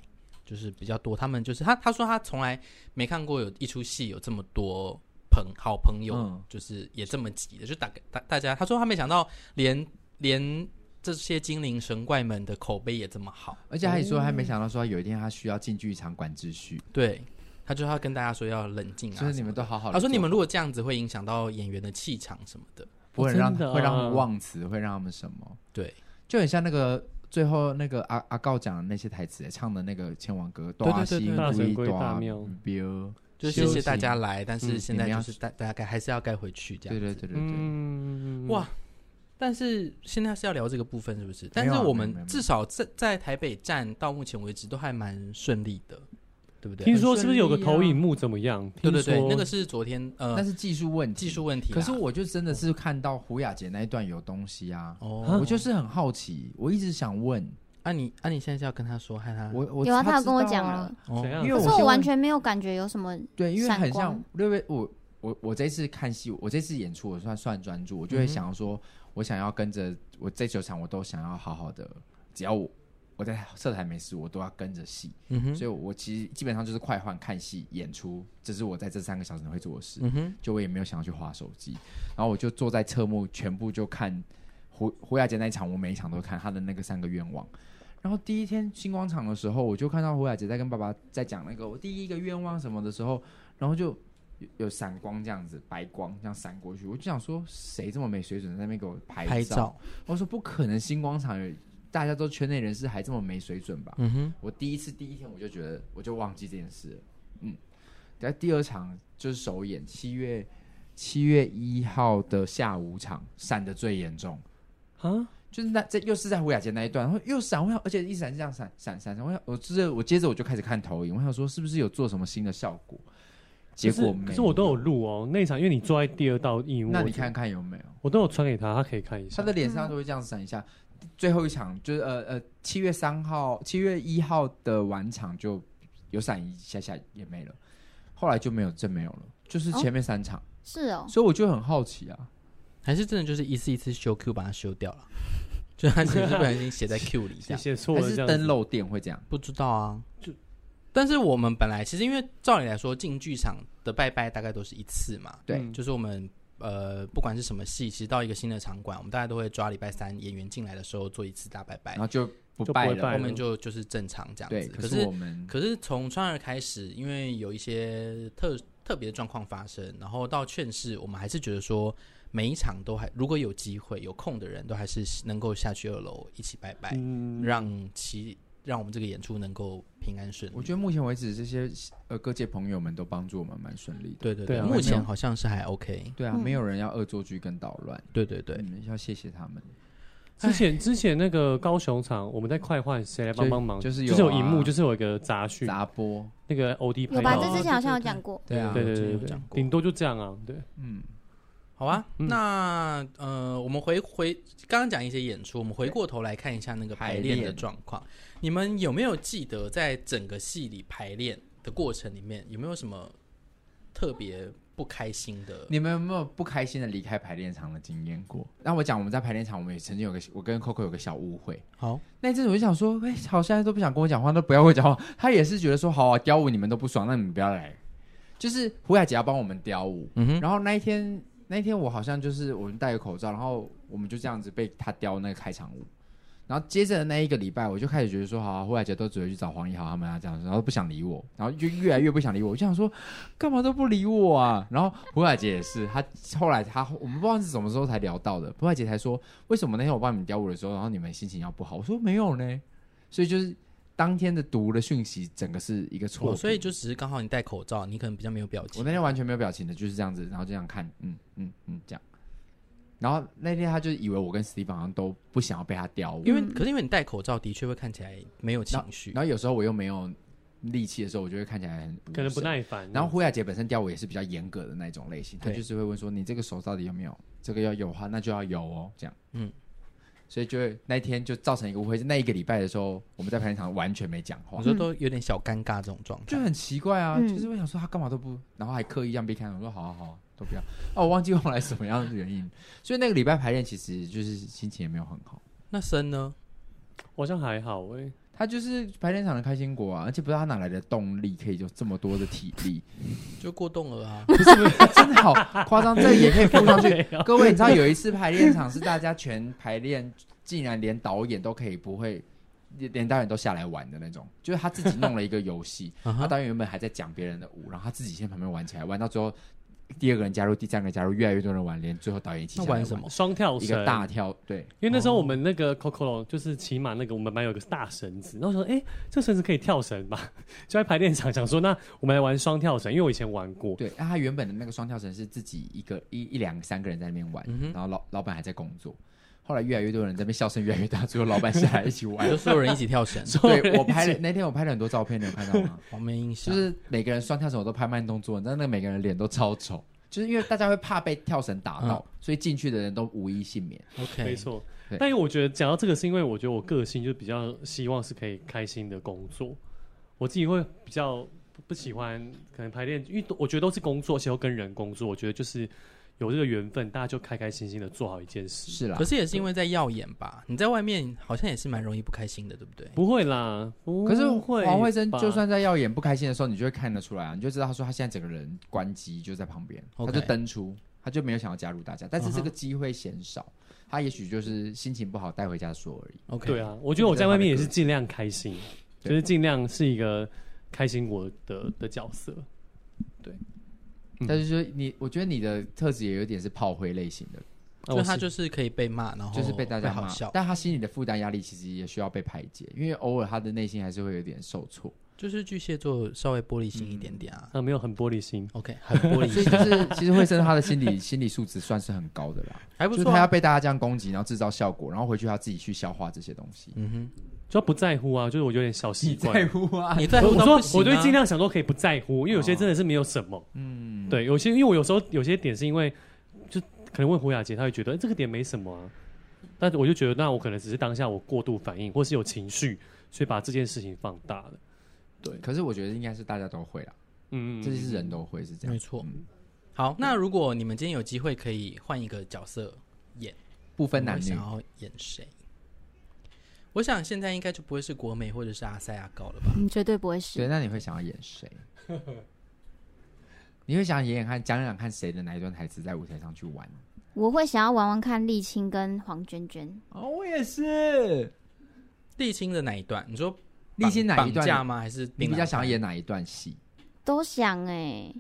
[0.51, 1.17] 就是比较多。
[1.17, 2.61] 他们就是他他说他从来
[2.95, 9.87] 没看过有一出戏有这么多朋好朋友，嗯就是也这么挤的，就大大大家他说他没想到连
[10.19, 10.69] 连。
[11.03, 17.25] 这些精灵神怪们的口碑也这么好，而且他也说他没想到说有一天他需要进剧场管秩序，对，
[17.65, 19.91] 他就要跟大家说要冷静啊，就是你们都好好。
[19.91, 25.57] 他说你们如果这样子会影响到演员的气场什么的，不会让、哦的啊、会让他们忘词，会让他们什么？
[25.73, 25.95] 对，
[26.29, 36.99] 就很像那个最后那个阿阿告讲的那些台词，唱的那个千王歌，对对对对大神归大大庙庙，就是谢谢大家来，但是嗯现在就是大大家该还是要该回去这样。
[36.99, 38.69] 对对对对对，嗯哇！
[39.39, 41.49] 但是现在是要聊这个部分，是不是？
[41.55, 45.99] 但是我们至少在在台北站到目前为止都还蛮顺利的，
[46.61, 46.85] 对不对？
[46.85, 48.71] 听说是不是有个投影幕怎么样？
[48.83, 51.73] 对对对那个是昨天呃，那是技术问题，技术问题。
[51.73, 57.51] 可是我就真的是看到胡雅洁那一段有东西啊，哦，我就是很好奇，我一直想问，
[57.83, 59.51] 啊你啊你现在是要跟他说，害他？
[59.55, 61.21] 我我有啊，他有跟我讲了，哦。
[61.23, 61.43] 怎样？
[61.43, 64.91] 可是我因为我完全没有感觉有什么对，因为很像闪光六月，我
[65.23, 68.81] 我我这次看戏，我这次演出我算算专注，我就会想要说，
[69.15, 71.91] 我想要跟着我这九场，我都想要好好的，
[72.35, 72.71] 只要我
[73.21, 75.13] 我在色台没事，我都要跟着戏，
[75.55, 80.01] 所以我其实基本上就是快换看戏演出，这是我在这三个小时会做的事，
[80.41, 81.77] 就我也没有想要去划手机，
[82.17, 84.25] 然后我就坐在侧幕，全部就看
[84.71, 87.47] 胡胡雅杰那一场，我每一场都看他的那个三个愿望。
[88.01, 93.23] 然后第一天星光场的时候，我就看到胡雅杰在跟爸爸在讲那个我第一个愿望什么的时候，
[93.59, 93.89] 然后就
[94.39, 99.29] 有有闪光这样子，白光这样闪过去，我就想说，谁这么没水准在那边给我拍照？
[99.29, 101.55] 拍照，我说不可能，星光场有
[101.91, 103.95] 大家都圈内人士，还这么没水准吧？
[103.99, 107.01] 嗯哼，我第一次第一天我就觉得，我就忘记这件事了。
[107.41, 107.57] 嗯，
[108.19, 110.47] 在第二场就是首演，七月
[110.95, 114.39] 七月一号的下午场闪的最严重，
[115.01, 122.99] 啊，就是那这又是在胡雅洁那一段，然后又闪，我想，而且一闪是这样闪闪闪闪，我想我接着我接着我就开始看投影，我想说是不是有做什么新的效果？
[123.75, 127.85] 结果没有可是我都有录哦，那一场因为你坐在第二道义务，那你看看有没有？
[128.03, 129.37] 我都有传给他，他可以看一下。
[129.37, 130.63] 他的脸上都会这样闪一下。
[131.17, 135.63] 最后一场就是呃呃七月三号、七月一号的晚场就
[136.11, 137.55] 有闪一下下也没了，
[138.15, 140.43] 后来就没有，真没有了，就是前面三场。
[140.63, 142.29] 是哦，所以我就很好奇啊，
[142.83, 145.05] 还是真的就是一次一次修 Q 把它修掉了，
[145.77, 148.37] 就他只是不小心写在 Q 里这样， 写错还是了这样子。
[148.37, 149.21] 灯漏电会这样？
[149.29, 150.33] 不知道啊，就。
[150.93, 155.73] 但是我们本来其实因为照理来说进剧场的拜拜大概都是一次嘛，对，嗯。
[155.73, 156.29] 就是我们
[156.61, 162.95] 呃不管是什么戏，其实到一个新的场馆，我们大家都会抓礼拜三演员进来的时候做一次大拜拜然，后就不拜了。
[163.03, 164.69] 拜了后面就就是正常这样，子。
[164.69, 171.95] 可可是我们可是从川二开始，因为有一些特特别的状况发生，然后到劝世，我们还是觉得说
[172.31, 180.55] 每一场都还如果有机会有空的人都还是能够下去二楼一起拜拜，嗯，让其让我们这个演出能够平安顺利。
[180.57, 181.71] 我觉得目前为止这些
[182.09, 184.17] 呃各界朋友们都帮助我们蛮顺利的。
[184.21, 186.13] 对对对啊目前好像是还 OK。
[186.17, 188.03] 对啊，嗯没有人要恶作剧跟捣乱。
[188.13, 189.63] 对对对，嗯，要谢谢他们。
[190.39, 193.79] 之前之前那个高雄场，我们在快换，谁来帮帮忙？
[193.79, 197.37] 就是有啊就是有荧幕，就是有一个杂讯，杂播，那个 OD 拍有吧？
[197.37, 201.03] 到这之前好像有对对讲过，对啊对对对有讲，过顶多就这样啊，对，嗯，
[201.81, 204.35] 好啊，嗯那呃，我们回回
[204.69, 208.03] 刚刚讲一些演出，我们回过头来看一下那个排练的状况。
[208.41, 213.11] 你们有没有记得在整个戏里排练的过程里面，有没有什么
[213.95, 215.67] 特别不开心的？
[215.71, 218.47] 你们有没有不开心的离开排练场的经验过？
[218.63, 221.63] 那我讲，我们在排练场，我们也曾经有个，我跟 Coco 有个小误会。
[221.79, 225.03] 好，那阵子我就想说，哎、欸，好，现在都不想跟我讲话，都不要跟我讲话。
[225.17, 227.75] 他也是觉得说，好啊，雕舞你们都不爽，那你们不要来。
[228.39, 230.41] 就是胡雅姐要帮我们雕舞，嗯哼。
[230.41, 235.85] 然后那一天，那天我好像就是我们戴个口罩，然后我们就这样子被他叼那个开场舞。
[236.47, 242.51] 然后接着那一个礼拜，我就开始觉得说，好、啊，胡雅姐都只会去找黄义豪他们啊这样子，然后不想理我，然后就越来越不想理我。
[242.51, 242.89] 我就想说，
[243.37, 244.65] 干嘛都不理我啊？
[244.71, 246.05] 然后胡雅姐也是，她
[246.39, 251.75] 后来她我们不知道是什么时候才聊到的，胡雅姐才说，为什么那天我帮你们雕舞的时候，然后你们心情要不好？
[251.77, 252.61] 我说没有呢。
[253.11, 253.53] 所以就是
[254.01, 256.35] 当天的读的讯息，整个是一个错、哦。
[256.35, 258.81] 所以就只是刚好你戴口罩，你可能比较没有表情。
[258.81, 262.01] 我那天完全没有表情的，就是这样子，然后这样看，嗯嗯嗯，这样。
[262.99, 270.11] 然后那天他就以为我跟史蒂芬好像都不想要被他雕舞，因为可是因为你戴口罩的确会看起来没有情绪，然后有时候我又没有
[270.63, 272.91] 力气的时候，我就会看起来很可能不耐烦。
[272.95, 279.15] 然后胡雅姐本身雕舞也是比较严格的那种类型，他就是会问说，你这个手到底有没有这个要有的话，那就要有哦，这样。
[279.33, 279.53] 嗯，
[280.31, 290.19] 所以就那一天就造成一个误会，是那一个礼拜的时候，我们在排练场完全没讲话，我说都有点小尴尬这种状态，就很奇怪啊，就是我想说他干嘛都不，然后还刻意让别看，我说好啊好啊。
[290.41, 290.61] 都不要
[290.95, 292.51] 哦，我忘记后来什么样的原因，
[292.83, 295.43] 所以那个礼拜排练其实就是心情也没有很好。
[295.69, 296.35] 那生呢？
[297.15, 302.81] 好像还好哎、欸，他就是排练场的开心果啊，而且不知道他哪来的动力，可以有这么多的体力，
[303.39, 304.25] 就过动了啊！
[304.27, 305.35] 不是不是，真的好
[305.67, 307.07] 夸张，这个也可以附上去。
[307.23, 310.11] 各位，你知道有一次排练场是大家全排练，
[310.43, 312.25] 竟然连导演都可以不会，
[312.79, 319.31] 连导演都下来玩的那种，就是他自己弄了一个游戏， 他导演原本还在讲别人的舞，然后他自己先旁边玩起来，玩到最后。
[319.99, 323.09] 第二个人加入，第三个人加入，越来越多人玩，连最后导演一起玩，玩什么？
[323.11, 324.35] 双跳绳，一个大跳。
[324.47, 330.31] 对，因为那时候我们那个 Coco 就是骑马那个，我们班有个大绳子，然后说，哎、欸，这绳子可以跳绳吧？
[330.69, 333.75] 就在排练场想说，那我们来玩双跳绳，因为我以前玩过。
[333.77, 338.95] 对，那他原本的那个双跳绳是自己一个一一两三个人在那边玩，嗯、然后老老板还在工作。
[339.51, 343.21] 后来越来越多人在那边笑声越来越大，最后老板下来一起玩， 就所有人一起跳绳。
[343.43, 345.77] 对，我 拍了那天我拍了很多照片，你有看到吗？
[345.91, 349.85] 我没印象，就是每个人双跳绳我都拍慢动作，但那每个人脸都超丑。
[350.09, 353.81] 就是因为大家会怕被跳绳打到，嗯、所以进去的人都无一幸免。
[354.01, 354.63] OK，没错。
[354.99, 359.57] 但因为我觉得讲到这个，是因为我觉得我个性就比较希望是可以开心的工作。
[360.19, 361.27] 我自己会比较
[361.67, 362.25] 不喜欢
[362.57, 365.69] 可能排练，因为我觉得都是工作，而且要跟人工作，我觉得就是。
[366.21, 368.71] 有这个缘分，大家就开开心心的做好一件事。
[368.71, 370.45] 是啦，可是也是因为在耀眼吧？
[370.47, 372.87] 你在外面好像也是蛮容易不开心的，对不对？
[372.95, 382.07] 不会啦，不可是黄慧珍就算在耀眼不开心的时候，你就会看得出来啊，你就知道他说他现在整个人关机就在旁边.他就登出，他就没有想要加入大家。
[382.11, 383.87] 但是这个机会嫌少，uh huh.
[383.89, 386.21] 他也许就是心情不好带回家说而已。
[386.27, 388.57] OK，对啊，我觉得我在外面也是尽量开心，
[389.01, 390.29] 就是尽量是一个
[390.71, 392.37] 开心我的的角色，
[393.23, 393.35] 对。
[394.27, 397.43] 但是说你，我觉得你的特质也有点是炮灰类型的，
[397.87, 404.93] 所以他就是可以被骂，然后就是被大家骂，但他心里的负担压力其实也需要被排解，因为偶尔他的内心还是会有点受挫。
[405.17, 413.05] 就是巨蟹座稍微玻璃心一点点啊，他没有很玻璃心，OK， 很玻璃心，所以就是其实慧生他的心理心理素质算是很高的啦，还不错。
[413.13, 416.73] 他要被大家这样攻击，然后制造效果，然后回去他自己去消化这些东西。
[416.75, 417.11] 嗯哼，
[417.51, 419.35] 就不在乎啊，就是我有点小习惯。
[419.35, 420.29] 在乎啊，你在乎？
[420.29, 423.45] 我说，我就尽量想说可以不在乎，因为有些真的是没有什么。
[423.55, 425.93] 嗯，对，有些因为我有时候有些点是因为
[426.49, 428.89] 就可能问胡雅洁，他会觉得这个点没什么啊，
[429.59, 432.79] 但我就觉得那我可能只是当下我过度反应，或是有情绪，
[433.11, 434.53] 所以把这件事情放大了。
[435.21, 436.93] 对，可是我觉得应该是大家都会啦，
[437.33, 439.05] 嗯，这些是人都会是这样，没错。
[439.73, 442.73] 好，那如果你们今天有机会可以换一个角色
[443.19, 443.35] 演，
[443.75, 445.27] 不分男女，想要演谁？
[446.73, 449.53] 我想现在应该就不会是国美或者是阿塞亚搞了吧？
[449.57, 450.39] 嗯，绝对不会是。
[450.39, 451.51] 对，那你会想要演谁？
[453.67, 456.69] 你会想要演演看，讲讲看谁的哪一段台词在舞台上去玩？
[457.15, 459.81] 我会想要玩玩看沥青跟黄娟娟。
[459.91, 461.33] 哦，我也是。
[462.17, 463.05] 沥青的哪一段？
[463.09, 463.37] 你说？
[463.79, 464.79] 沥青哪一段吗？
[464.79, 466.57] 还是你比较想要演哪一段戏？
[467.05, 468.17] 都想哎、欸。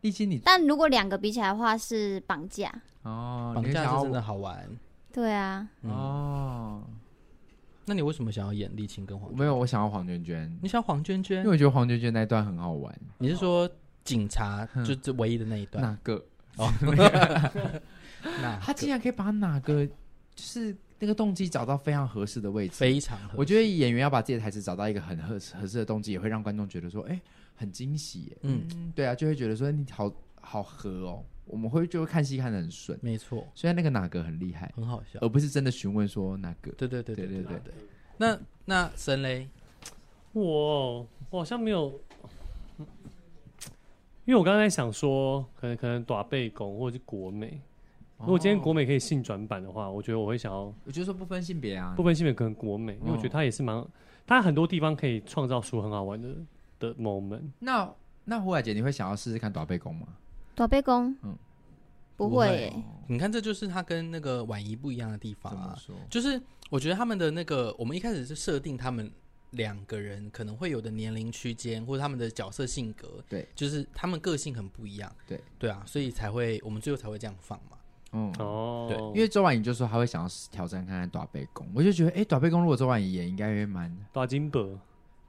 [0.00, 3.52] 丽青，你但如果两个比起来的话，是绑架哦。
[3.54, 4.68] 绑架是真的好玩。
[5.12, 5.68] 对啊。
[5.82, 6.82] 嗯、哦。
[7.90, 9.36] 那你为什么想要演丽青跟黄？
[9.36, 10.56] 没有，我想要黄娟娟。
[10.62, 11.38] 你想要黄娟娟？
[11.38, 12.96] 因为我觉得黄娟娟那一段很好玩。
[13.18, 13.68] 你是说
[14.04, 15.82] 警察就这唯一的那一段？
[15.82, 16.24] 哪个？
[16.56, 16.70] 哦。
[18.22, 19.92] 那他竟然可以把哪个就
[20.36, 20.76] 是？
[21.02, 23.34] 那个动机找到非常合适的位置，非常合适。
[23.38, 27.22] 我觉得演员要把自己的台词找到一个很合适合适的动机，也会让观众觉得说，哎、欸，
[27.56, 28.36] 很惊喜耶。
[28.42, 32.98] 嗯，对啊，就会觉得说你好好合哦，我们会就会看戏看得很顺。
[33.02, 36.70] 没错，虽然那个哪个很厉害，很好笑，而不是真的询问说哪个。
[36.72, 37.74] 对对对对对对对。
[38.16, 39.48] 那那神雷，
[40.32, 41.00] 我
[41.30, 42.00] 我好像没有，
[44.24, 47.60] 因为我刚才想说，可能可能短背公或者是国美。
[48.18, 50.70] 如果今天国美可以性转版的话，我觉得我会想要。
[50.84, 53.82] 我就说不分性别啊，不分性别可能国美，因为我觉得它也是蛮，
[54.26, 56.28] 它很多地方可以创造出很好玩的
[56.78, 57.44] 的 moment。
[57.58, 57.90] 那
[58.26, 60.06] 那胡海姐，你会想要试试看短背弓吗？
[60.60, 61.34] 短背公，嗯，
[62.18, 62.84] 不会、欸。
[63.06, 65.74] 你看，这就是他跟那个婉仪不一样的地方啊。
[66.10, 69.10] 就是我觉得他们的那个，我们一开始是设定他们
[69.52, 75.40] 两个人可能会有的年龄区间，或者他们的角色性格，对，就是他们个性很不一样，对。
[75.58, 77.78] 对啊，所以才会我们最后才会这样放嘛。
[78.12, 78.30] 嗯。
[78.38, 84.78] 哦，对，因为周婉仪就说她会想要挑战看看大背公，我就觉得哎，大背公如果周婉仪演，应该会蛮大金箔，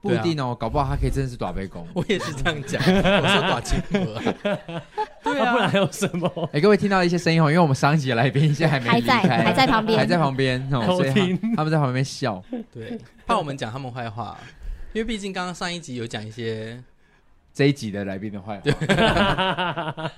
[0.02, 1.86] 不一定哦，搞不好他可以真的是短背公。
[1.94, 4.20] 我也是这样讲， 我说大金箔，
[5.22, 6.28] 对啊，不然还有什么？
[6.52, 14.36] 哎，各位听到一些声音哦，因为我们上一集的来宾现在还没离开，还在旁边，还在旁边， 偷听，他们在旁边笑，对，怕我们讲他们坏话，
[14.92, 16.82] 因为毕竟刚刚上一集有讲一些
[17.54, 20.10] 这一集的来宾的坏话，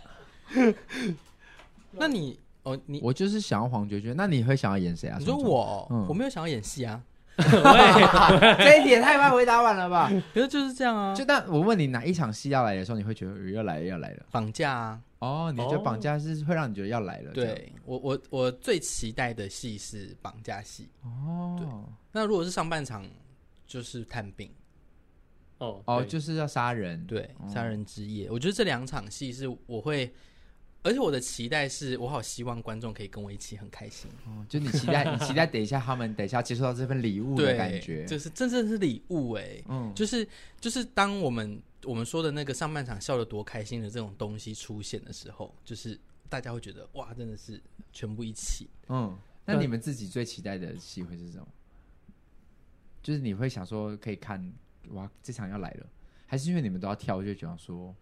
[1.93, 2.39] 那你？
[2.65, 5.19] 哦，你我就是想要黄觉觉，那你会想要演谁啊？
[5.19, 6.99] 你说我，嗯、我没有想要演戏啊。
[8.59, 10.11] 这一点太快回答完了吧？
[10.33, 11.15] 可是就是这样啊。
[11.15, 14.27] 就但我问你哪一场戏要来的时候，你会觉得要来了要来了？
[14.31, 15.01] 绑架啊！
[15.19, 17.33] 哦，你觉得绑架是会让你觉得要来了？
[17.33, 20.89] 对我我我最期待的戏是绑架戏。
[21.03, 21.67] 哦，对。
[22.13, 23.05] 那如果是上半场
[23.67, 24.51] 就是探病。
[25.59, 27.05] 哦哦，就是要杀人。
[27.07, 28.29] 对，杀人之夜。
[28.31, 30.13] 我觉得这两场戏是我会。
[30.85, 34.11] 而且我的期待是，我好希望观众可以跟我一起很开心。
[34.27, 39.63] 哦，就你期待， 你期待等一下他们等一下接收到这份礼物的感觉，就是真正是礼物哎。
[39.67, 40.29] 嗯，就是
[40.61, 47.59] 就是当我们我们说的那个上半场笑得多开心的这种东西出现的时候，就是大家会觉得哇，真的是
[47.91, 48.69] 全部一起。
[48.89, 51.47] 嗯，那你们自己最期待的戏会是什么？
[53.03, 54.53] 就是你会想说可以看
[54.91, 55.87] 哇，这场要来了，
[56.27, 57.97] 还是因为你们都要跳，就觉得说。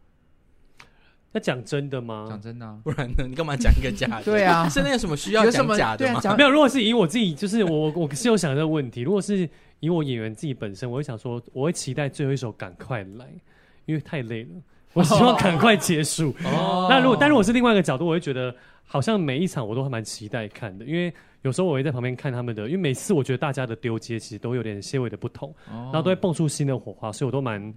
[1.35, 2.27] 那讲真的吗？
[2.29, 3.25] 讲真的、啊，不然呢？
[3.27, 4.25] 你干嘛讲一个假的？
[4.31, 6.21] 对啊，现在有什么需要讲假的吗？
[6.25, 6.51] 啊、没有。
[6.51, 9.01] 如果是以我自己，就是我， 我是有想这个问题。
[9.01, 9.49] 如果是
[9.81, 13.27] 以我演员自己本身，我会想说，我会期待最后一首赶快来，
[13.87, 14.51] 因为太累了，
[14.92, 16.35] 我希望赶快结束。
[16.45, 16.87] 哦。
[16.90, 27.73] 那如果，但如果是另外一个角度，我会觉得好像每一场我都还蛮期待看的，因为有时候我会在旁边看他们的，因为每次我觉得大家的丢接其实都有点些微的不同，哦、然后都会蹦出新的火花，所以我都蛮。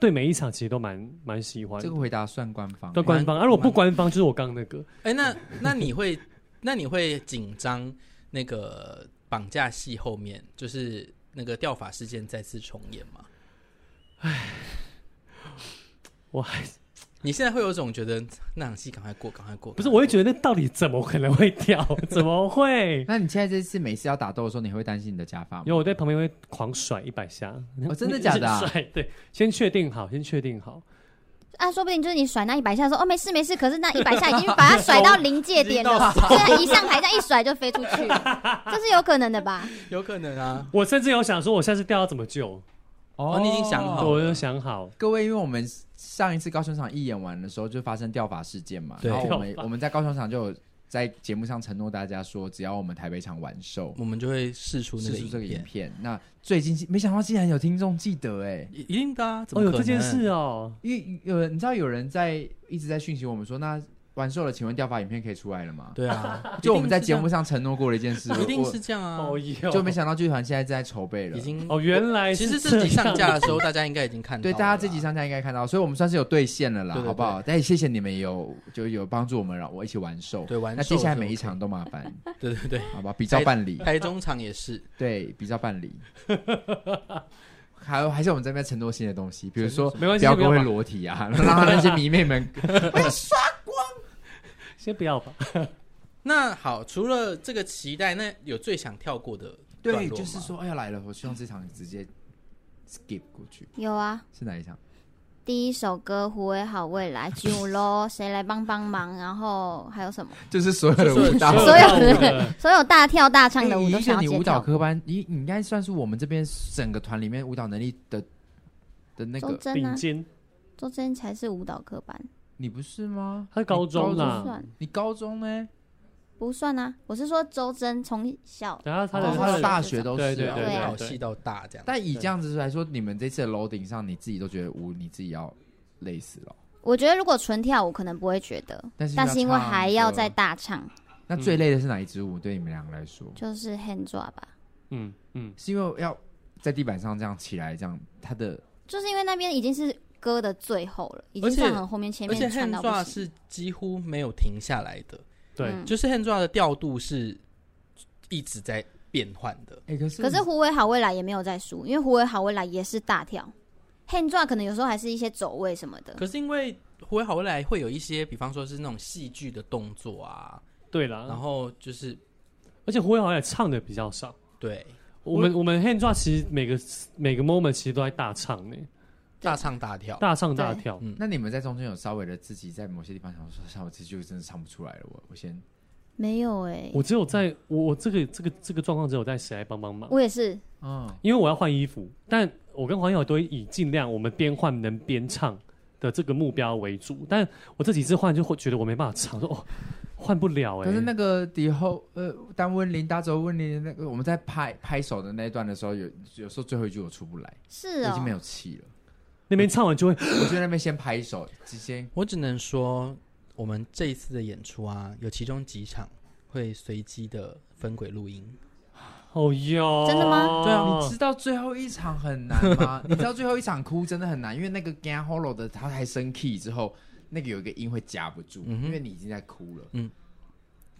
[0.00, 1.80] 对每一场其实都蛮蛮喜欢。
[1.80, 3.36] 这个回答算官方，对官方。
[3.36, 4.84] 而、啊、如果不官方，就是我刚刚那个。
[5.02, 6.18] 哎，那那你会
[6.60, 7.94] 那你会紧张
[8.30, 13.24] 那个绑架戏后面就是那个吊法事件再次重演吗？
[14.20, 14.50] 哎，
[16.30, 16.62] 我还。
[17.22, 18.22] 你现在会有种觉得
[18.54, 19.72] 那场戏赶快过，赶快过。
[19.72, 21.84] 不是，我会觉得那到底怎么可能会掉？
[22.08, 23.04] 怎么会？
[23.08, 25.62] 那你现在这次每次要打斗的时候，你会担心你的假发吗？
[25.66, 27.52] 因为我在旁边会狂甩一百下。
[27.88, 28.60] 哦，真的假的啊？
[28.66, 30.80] 甩，对，先确定好，先确定好。
[31.56, 33.56] 啊，说不定就是你甩那一百下的时候，哦，没事没事。
[33.56, 39.68] 可是那一百下已经把它甩到临界点了， 现在一上台这样一甩就飞出去，这是有可能的吧？
[39.90, 40.64] 有可能啊。
[40.70, 42.62] 我甚至有想说，我下次掉要怎么救？
[43.16, 44.88] 哦，你已经想好了，我有想好。
[44.96, 48.96] 各位，因为我们上一次高雄场一演完的时候，就发生掉发事件嘛。
[49.02, 50.54] 然后我们我们在高雄场就有
[50.86, 55.92] 在节目上承诺大家说，只要我们台北场完售，我们就会试出试出这个影片。
[56.00, 60.72] 那最近没想到竟然有听众记得，哎，一定的啊，哦，有这件事哦。
[60.80, 63.82] 因为有人你知道有人在一直在讯息我们说那。
[64.18, 65.92] 完售了，请问掉发影片可以出来了吗？
[65.94, 69.28] 对啊， 就我们在节目上承诺过的一件事， 一定是这样啊。
[69.72, 74.42] 就没想到剧团现在正在筹备了，已经哦，原来其实这集上架的时候，大家应该已经看到。
[74.42, 77.40] 对，大家这集上架应该看到，所以我们算是有兑现了啦，好不好？
[77.40, 80.44] 但也谢谢你们有就有帮助我们，让我一起完售。
[80.44, 80.76] 对，完售。
[80.76, 82.12] 那接下来每一场都麻烦。
[82.40, 83.76] 对对对，好吧，比照办理。
[83.78, 85.94] 台中场也是，对，比照办理。
[87.80, 92.46] 还有还是我们这边承诺新的东西，比如说没关系，彪哥会裸体啊，让他那些迷妹们
[93.10, 93.38] 刷。
[94.88, 95.32] 先不要吧。
[96.22, 99.54] 那好，除了这个期待，那有最想跳过的？
[99.82, 102.06] 对，就是说，哎呀来了，我希望这场直接
[102.88, 103.68] skip 过去。
[103.76, 104.76] 有啊，是哪一场？
[105.44, 109.16] 第一首歌《胡为好未来》，九喽谁来帮帮忙？
[109.16, 110.32] 然后还有什么？
[110.50, 118.22] 就是所有的舞蹈，所有的 所有大跳大唱的舞都想你舞蹈科班，你你应该算是我们这边整个团里面舞蹈能力的
[119.16, 120.24] 的那个顶尖。
[120.76, 122.20] 周真才是舞蹈科班。
[122.58, 123.48] 你不是吗？
[123.50, 125.68] 他高中啦，你高中呢？
[126.38, 131.84] 不算啊，我是说周真从小，然后他的他的大学都是对对好戏到大这样。
[131.84, 135.52] 但以这样子来说，你们这次的楼顶上，你自己都觉得舞你自己要
[136.00, 136.54] 累死了。
[136.82, 140.88] 我觉得如果纯跳舞可能不会觉得，但是但是因为还要再大唱，
[141.26, 142.38] 那最累的是哪一支舞？
[142.38, 144.48] 对你们两个来说，就是 hand drop 吧。
[144.90, 146.16] 嗯嗯，是因为要
[146.60, 148.58] 在地板上这样起来，这样他的。
[148.86, 153.04] 就是因为那边已经是歌的最后了，已经算很后面，前而且面唱 hand 到不 drop。
[153.04, 155.18] 是几乎没有停下来的，
[155.54, 157.36] 对，嗯就是 hand drop 的调度是
[158.28, 159.80] 一直在变换的。
[159.86, 163.50] 哎、可是可是胡伟好未来也没有在输，因为胡伟好未来也是大跳
[164.08, 166.14] ，hand drop 可能有时候还是一些走位什么的。
[166.14, 170.60] 可是因为胡伟好未来会有一些，比方说是那种戏剧的动作啊，
[170.90, 171.26] 对啦。
[171.28, 172.16] 然后就是
[172.84, 174.34] 而且胡伟好像也唱的比较少。
[174.58, 174.84] 对
[175.22, 176.78] 我们我们 hand drop 其实每个
[177.14, 178.76] 每个 moment 其实都在大唱呢，
[179.40, 180.16] 大唱大跳。
[180.18, 180.98] 大唱大跳。
[181.02, 185.60] 嗯，那你们在中间有稍微的自己在某些地方想说，像我这就真的唱不出来了，我我先
[186.16, 195.56] 没有哎、我只有在我我这个这个这个状况只有在谁来帮帮忙，我也是，嗯，因为我要换衣服，但我跟黄友都以尽量我们边换能边唱
[196.00, 199.64] 的这个目标为主，但我这几次换就会觉得我没办法唱，说哦
[200.16, 208.06] 换不了哎、可是那个底后呃，当温林大周温林那个我们在拍拍手的那一段的时候，有有时候最后一句我出不来，是哦。
[208.06, 208.84] 我已经没，有气了。
[209.48, 213.16] 那边唱完就会我就在那边先拍手，直接我只能说，
[213.56, 216.08] 我们这一次的演出啊，有其中几场
[216.48, 218.46] 会随机的分轨录音。
[219.32, 223.02] 哦哟，真的吗对啊你知道最后一场很难吗？
[223.08, 226.94] 你知道最后一场哭真的很难，因为那个 g a hollow 的他还升 key 之后，
[227.28, 229.84] 那个有一个音会夹不住，嗯因为你已经在哭了。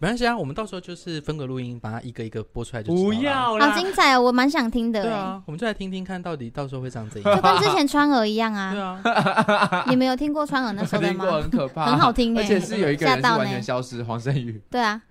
[0.00, 7.40] 没关系啊，我们到时候就是分轨录音，把它一个一个播出来就知道不了要啦好，精彩哦，我蛮想听的哎、对啊，我们就来听听看到底到时候会长怎就样。
[7.42, 11.40] 跟之前川儿一样对啊，啊， 你们有听过川儿那时候的听过吗？
[11.42, 15.02] 很可怕，很好听哎、而且是有一个人是吓到呢完全消失，黄圣宇，对啊，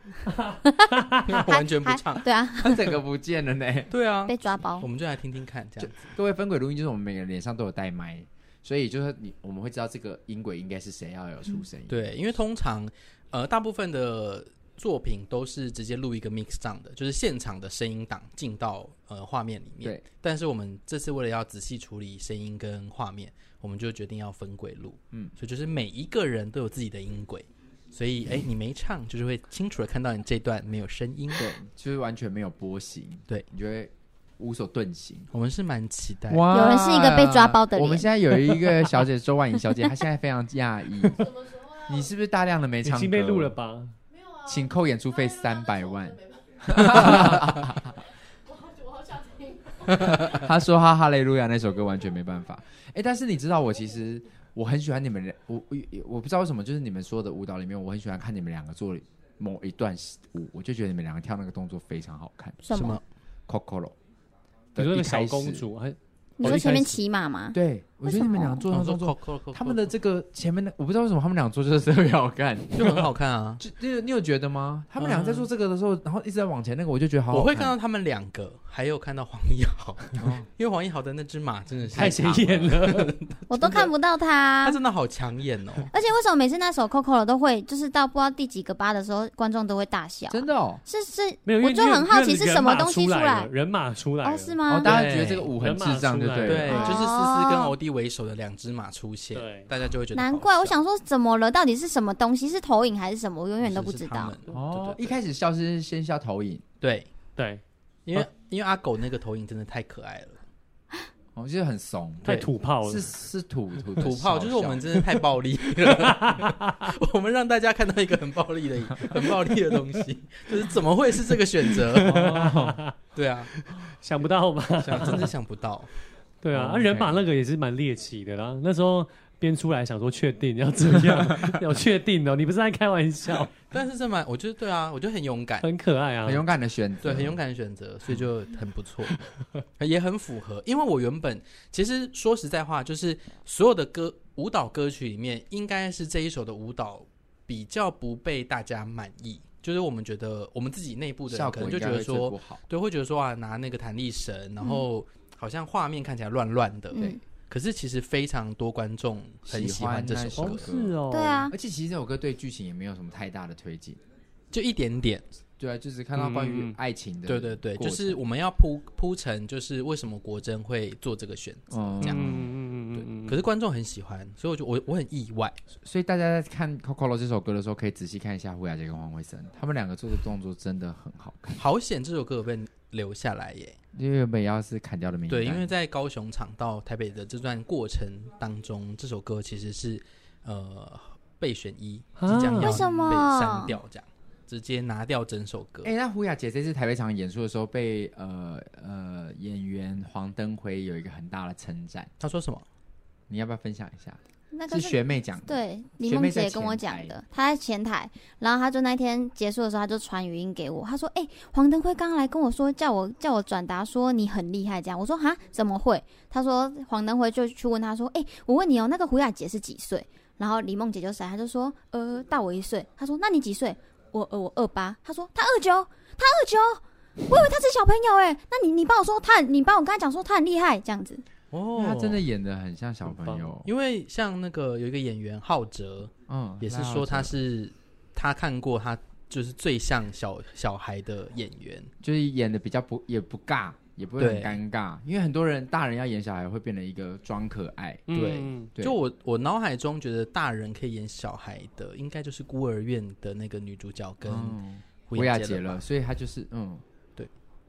[1.47, 2.17] 完全不唱。
[2.21, 3.65] 对啊，他整个不见了呢。
[3.91, 4.88] 对啊，被抓包我。
[4.88, 5.95] 们就来听听看，这样子。
[6.15, 8.23] 各位分轨录音就是我们每个人脸上都有带麦，
[8.63, 11.85] 所以就是你我们会知道这个音轨应该是谁要有出声音。
[11.89, 12.88] 对，因为通常
[13.31, 14.43] 呃大部分的
[14.78, 19.91] 作品都是直接录一个 mix down 的，就是现场的声音档进到呃画面里面。
[19.91, 24.95] 对，但是我们这次为了要仔细处理声音跟画面，我们就决定要分轨录。
[25.09, 27.43] 嗯，所以就是每一个人都有自己的音轨，
[27.89, 31.28] 所以哎，你没唱，就是会清楚的看到你这段没有声音。
[31.39, 33.91] 对，就是完全没有波形，对你就会
[34.38, 35.17] 无所遁形。
[35.32, 36.30] 我们是蛮期待。
[36.34, 41.01] 哇有人是一个被抓包的脸我们现在有一个小姐周婉莹小姐，她现在非常讶异。
[41.89, 42.97] 你是不是大量的没唱歌？
[42.97, 43.82] 已经被录了吧？
[44.47, 46.11] 请扣演出费三百万。
[50.47, 52.61] 他说他哈雷路亚那首歌完全没办法。
[52.93, 54.21] 哎，但是你知道我其实
[54.53, 58.97] 我很喜欢你们俩，我我我不知道为什么，就是你们说的舞蹈里面，我很喜欢看你们两个做
[59.37, 59.95] 某一段
[60.33, 62.53] 舞，我就觉得你们两个跳那个动作非常好看。
[62.59, 63.01] 什么
[63.47, 63.91] ？Kokoro
[64.75, 65.79] 你说那个小的一开始公主
[66.35, 67.49] 你说前面骑马吗？
[67.53, 72.55] 对，我觉得你们两个做那动他们的这个前面的，我不知道为什么他们俩做就是特别好看。
[72.77, 73.55] 就很好看啊。
[73.59, 74.83] 就你有你有觉得吗？
[74.89, 79.93] 他们两个在做这个的时候，然后一直在往前，那个我就觉得好好我会看到他们两个，还有看到黄义豪，
[80.23, 83.13] 哦 因为黄义豪的那只马真的是太显眼了。
[83.47, 84.71] 我都看不到他他。
[84.71, 85.71] 真的好抢眼哦。
[85.91, 90.31] 而且为什么每次那首 Coco 都会，就是到不知道第几个八的时候，观众都会大笑啊？
[90.31, 90.77] 真的哦。
[90.85, 91.21] 是是，
[91.63, 94.79] 我就很好奇是什么东西出出来，人马出来了哦，是哦，吗？
[94.81, 101.51] 大家觉得这个舞很智障，就对对，就是思哦思跟欧弟为首的两只马出现，对大家就会觉得难怪，我想说怎么了？
[101.51, 102.47] 到底是什么东西？
[102.49, 103.41] 是投影还是什么？
[103.43, 104.33] 我永远都不知道。。
[104.47, 107.59] 哦，对一开始笑是先笑投影，对，对，
[108.05, 110.27] 因为因为阿狗那个投影真的太可爱了，
[111.33, 113.01] 我觉得很怂，太土炮了是。
[113.01, 118.79] 是土土土炮就是我们真的太暴力了， 我们让大家看到一个很暴力的、
[119.11, 121.93] 很暴力的东西，就是怎么会是这个选择？
[123.13, 123.45] 对啊，
[124.01, 124.63] 想不到吧？
[124.81, 125.83] 想真的想不到，
[126.47, 128.57] 对啊，人马那个也是蛮猎奇的啦。
[128.63, 129.07] 那时候
[129.39, 139.03] 编出来想说确定要这样， 要确定哦，你不是在开玩笑， 但是这蛮，我觉得对啊，我觉得很勇敢，很可爱啊，很勇敢的选择，对，很勇敢的选择，所以就很不错，
[139.85, 140.61] 也很符合。
[140.65, 141.39] 因为我原本
[141.71, 147.05] 其实说实在话，就是所有的歌舞蹈歌曲里面，应该是这一首的舞蹈
[147.45, 149.39] 比较不被大家满意。
[149.59, 152.39] 就是我们觉得我们自己内部的可能就觉得说。
[152.69, 155.05] 对，会觉得说啊，拿那个弹力绳，然后
[155.38, 156.91] 好像画面看起来乱乱的。
[156.93, 157.17] 嗯，
[157.47, 163.95] 可是其实非常多观众很喜欢这首歌是哦，对啊，而且其实这首歌对剧情也没有什么太大的推进，
[164.51, 165.23] 就一点点。
[165.59, 171.79] 对啊，就是看到关于爱情的，对对对，就是我们要铺铺成，就是为什么国珍会做这个选择。
[171.79, 175.51] 嗯这样嗯嗯嗯嗯，可是观众很喜欢，所以我就我我很意外。
[175.81, 181.55] 所以大家在看《Coco》这首歌的时候，可以仔细看一下胡雅洁跟黄慧森，他们两个做的动作真的很好看。
[181.57, 182.55] 好险这首歌有被
[182.91, 183.75] 留下来耶！
[183.97, 188.07] 因为原本要是砍掉的名单，对，因为在高雄场到台北的这段过程
[188.39, 190.01] 当中，这首歌其实是
[190.43, 190.99] 呃
[191.39, 193.15] 备选一，即啊将要为什么被
[193.45, 194.07] 删掉，这样
[194.45, 195.83] 直接拿掉整首歌。
[195.85, 202.61] 哎、那胡雅姐这次台北场演出的时候被，呃呃演员黄登辉有一个很大的称赞，他说什么？
[203.27, 204.15] 你要不要分享一下？
[204.57, 220.05] 那个是学妹讲的，对，李梦姐跟我讲的，她在前台，然后她就那天结束的时候，她就传语音给我，她说：“哎、欸，黄登辉刚刚来跟我说，叫我叫我转达说你很厉害这样。”我说：“哈，怎么会？”她说：“黄登辉就去问她说，哎、欸，我问你哦，那个胡雅姐是几岁？”
[220.37, 223.75] 然后李梦姐就说：“她就说，呃，大我一岁。”她说：“那你几岁？”
[224.11, 224.95] 我呃我二八。
[225.03, 226.57] 她说：“她二九，她二九，
[227.29, 228.37] 我以为她是小朋友哎。
[228.49, 231.17] 那你你帮我说她，你帮我跟她讲说她很厉害这样子。”
[231.51, 237.71] 哦，他真的演的很像小朋友，因为像那个有一个演员浩哲，嗯，也是说他是
[238.13, 238.97] 他看过他
[239.29, 254.33] 就是最像小小孩的演员，就是演的比较不也不尬，也不会很尴尬，因为很多人大人要演小孩会变成一个装可爱，对，嗯、就我我脑海中觉得大人可以演小孩的，应该就是孤儿院的那个女主角跟
[255.05, 256.77] 胡雅洁了，所以他就是嗯，
[257.15, 257.25] 对，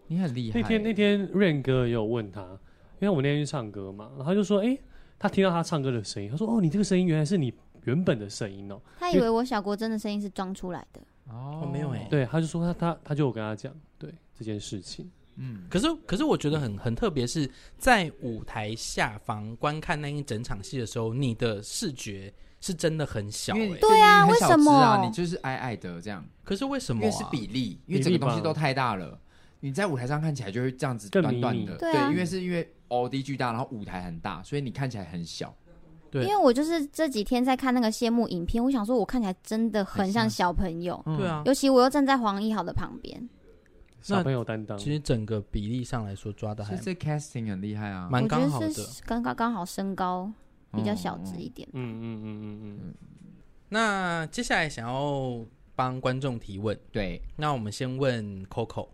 [0.08, 0.60] 你很厉害。
[0.60, 2.58] 那天那天 Rain 哥也有问他。
[3.00, 4.80] 因为我那天去唱歌嘛，然后他就说：“哎、欸，
[5.18, 7.52] 他听到他唱歌的声音，他说：‘哦，你这个声音原来是你
[7.84, 11.00] 原本的声音哦。’他以为我小国真的声音是装出来的。
[11.30, 25.04] 哦，没有哎、欸，对，他就说他他他就有跟他讲对这件事情，嗯，可是可是我觉得很很特别，是在舞台下方观看那一整场戏的时候，你的视觉是真的很小、欸，对啊，为什么？
[25.04, 27.04] 你就是矮矮的这样，可是为什么、啊？
[27.04, 29.20] 因为是比例，因为整个东西都太大了，
[29.60, 32.66] 你在舞台上看起来就会这样子短短的，对，因为是因为。
[32.88, 35.54] 哦，地巨大，然后舞台很大，所以你看起来很小。
[36.10, 41.02] 对，因为我就是这几天在看那个谢幕影片，我想说，我看起来真的很像小朋友。
[41.04, 43.28] 对啊，尤其我又站在黄一豪的旁边，
[44.00, 44.78] 小朋友担当。
[44.78, 48.72] 其实整个比例上来说抓的还，其实 casting 很厉害啊，蛮刚好的，
[49.04, 50.32] 刚刚刚好身高
[50.72, 51.68] 比较小只一点。
[51.74, 52.94] 嗯嗯嗯嗯嗯。
[53.68, 58.88] 那接下来想要帮观众提问，对，那我们先问 Coco。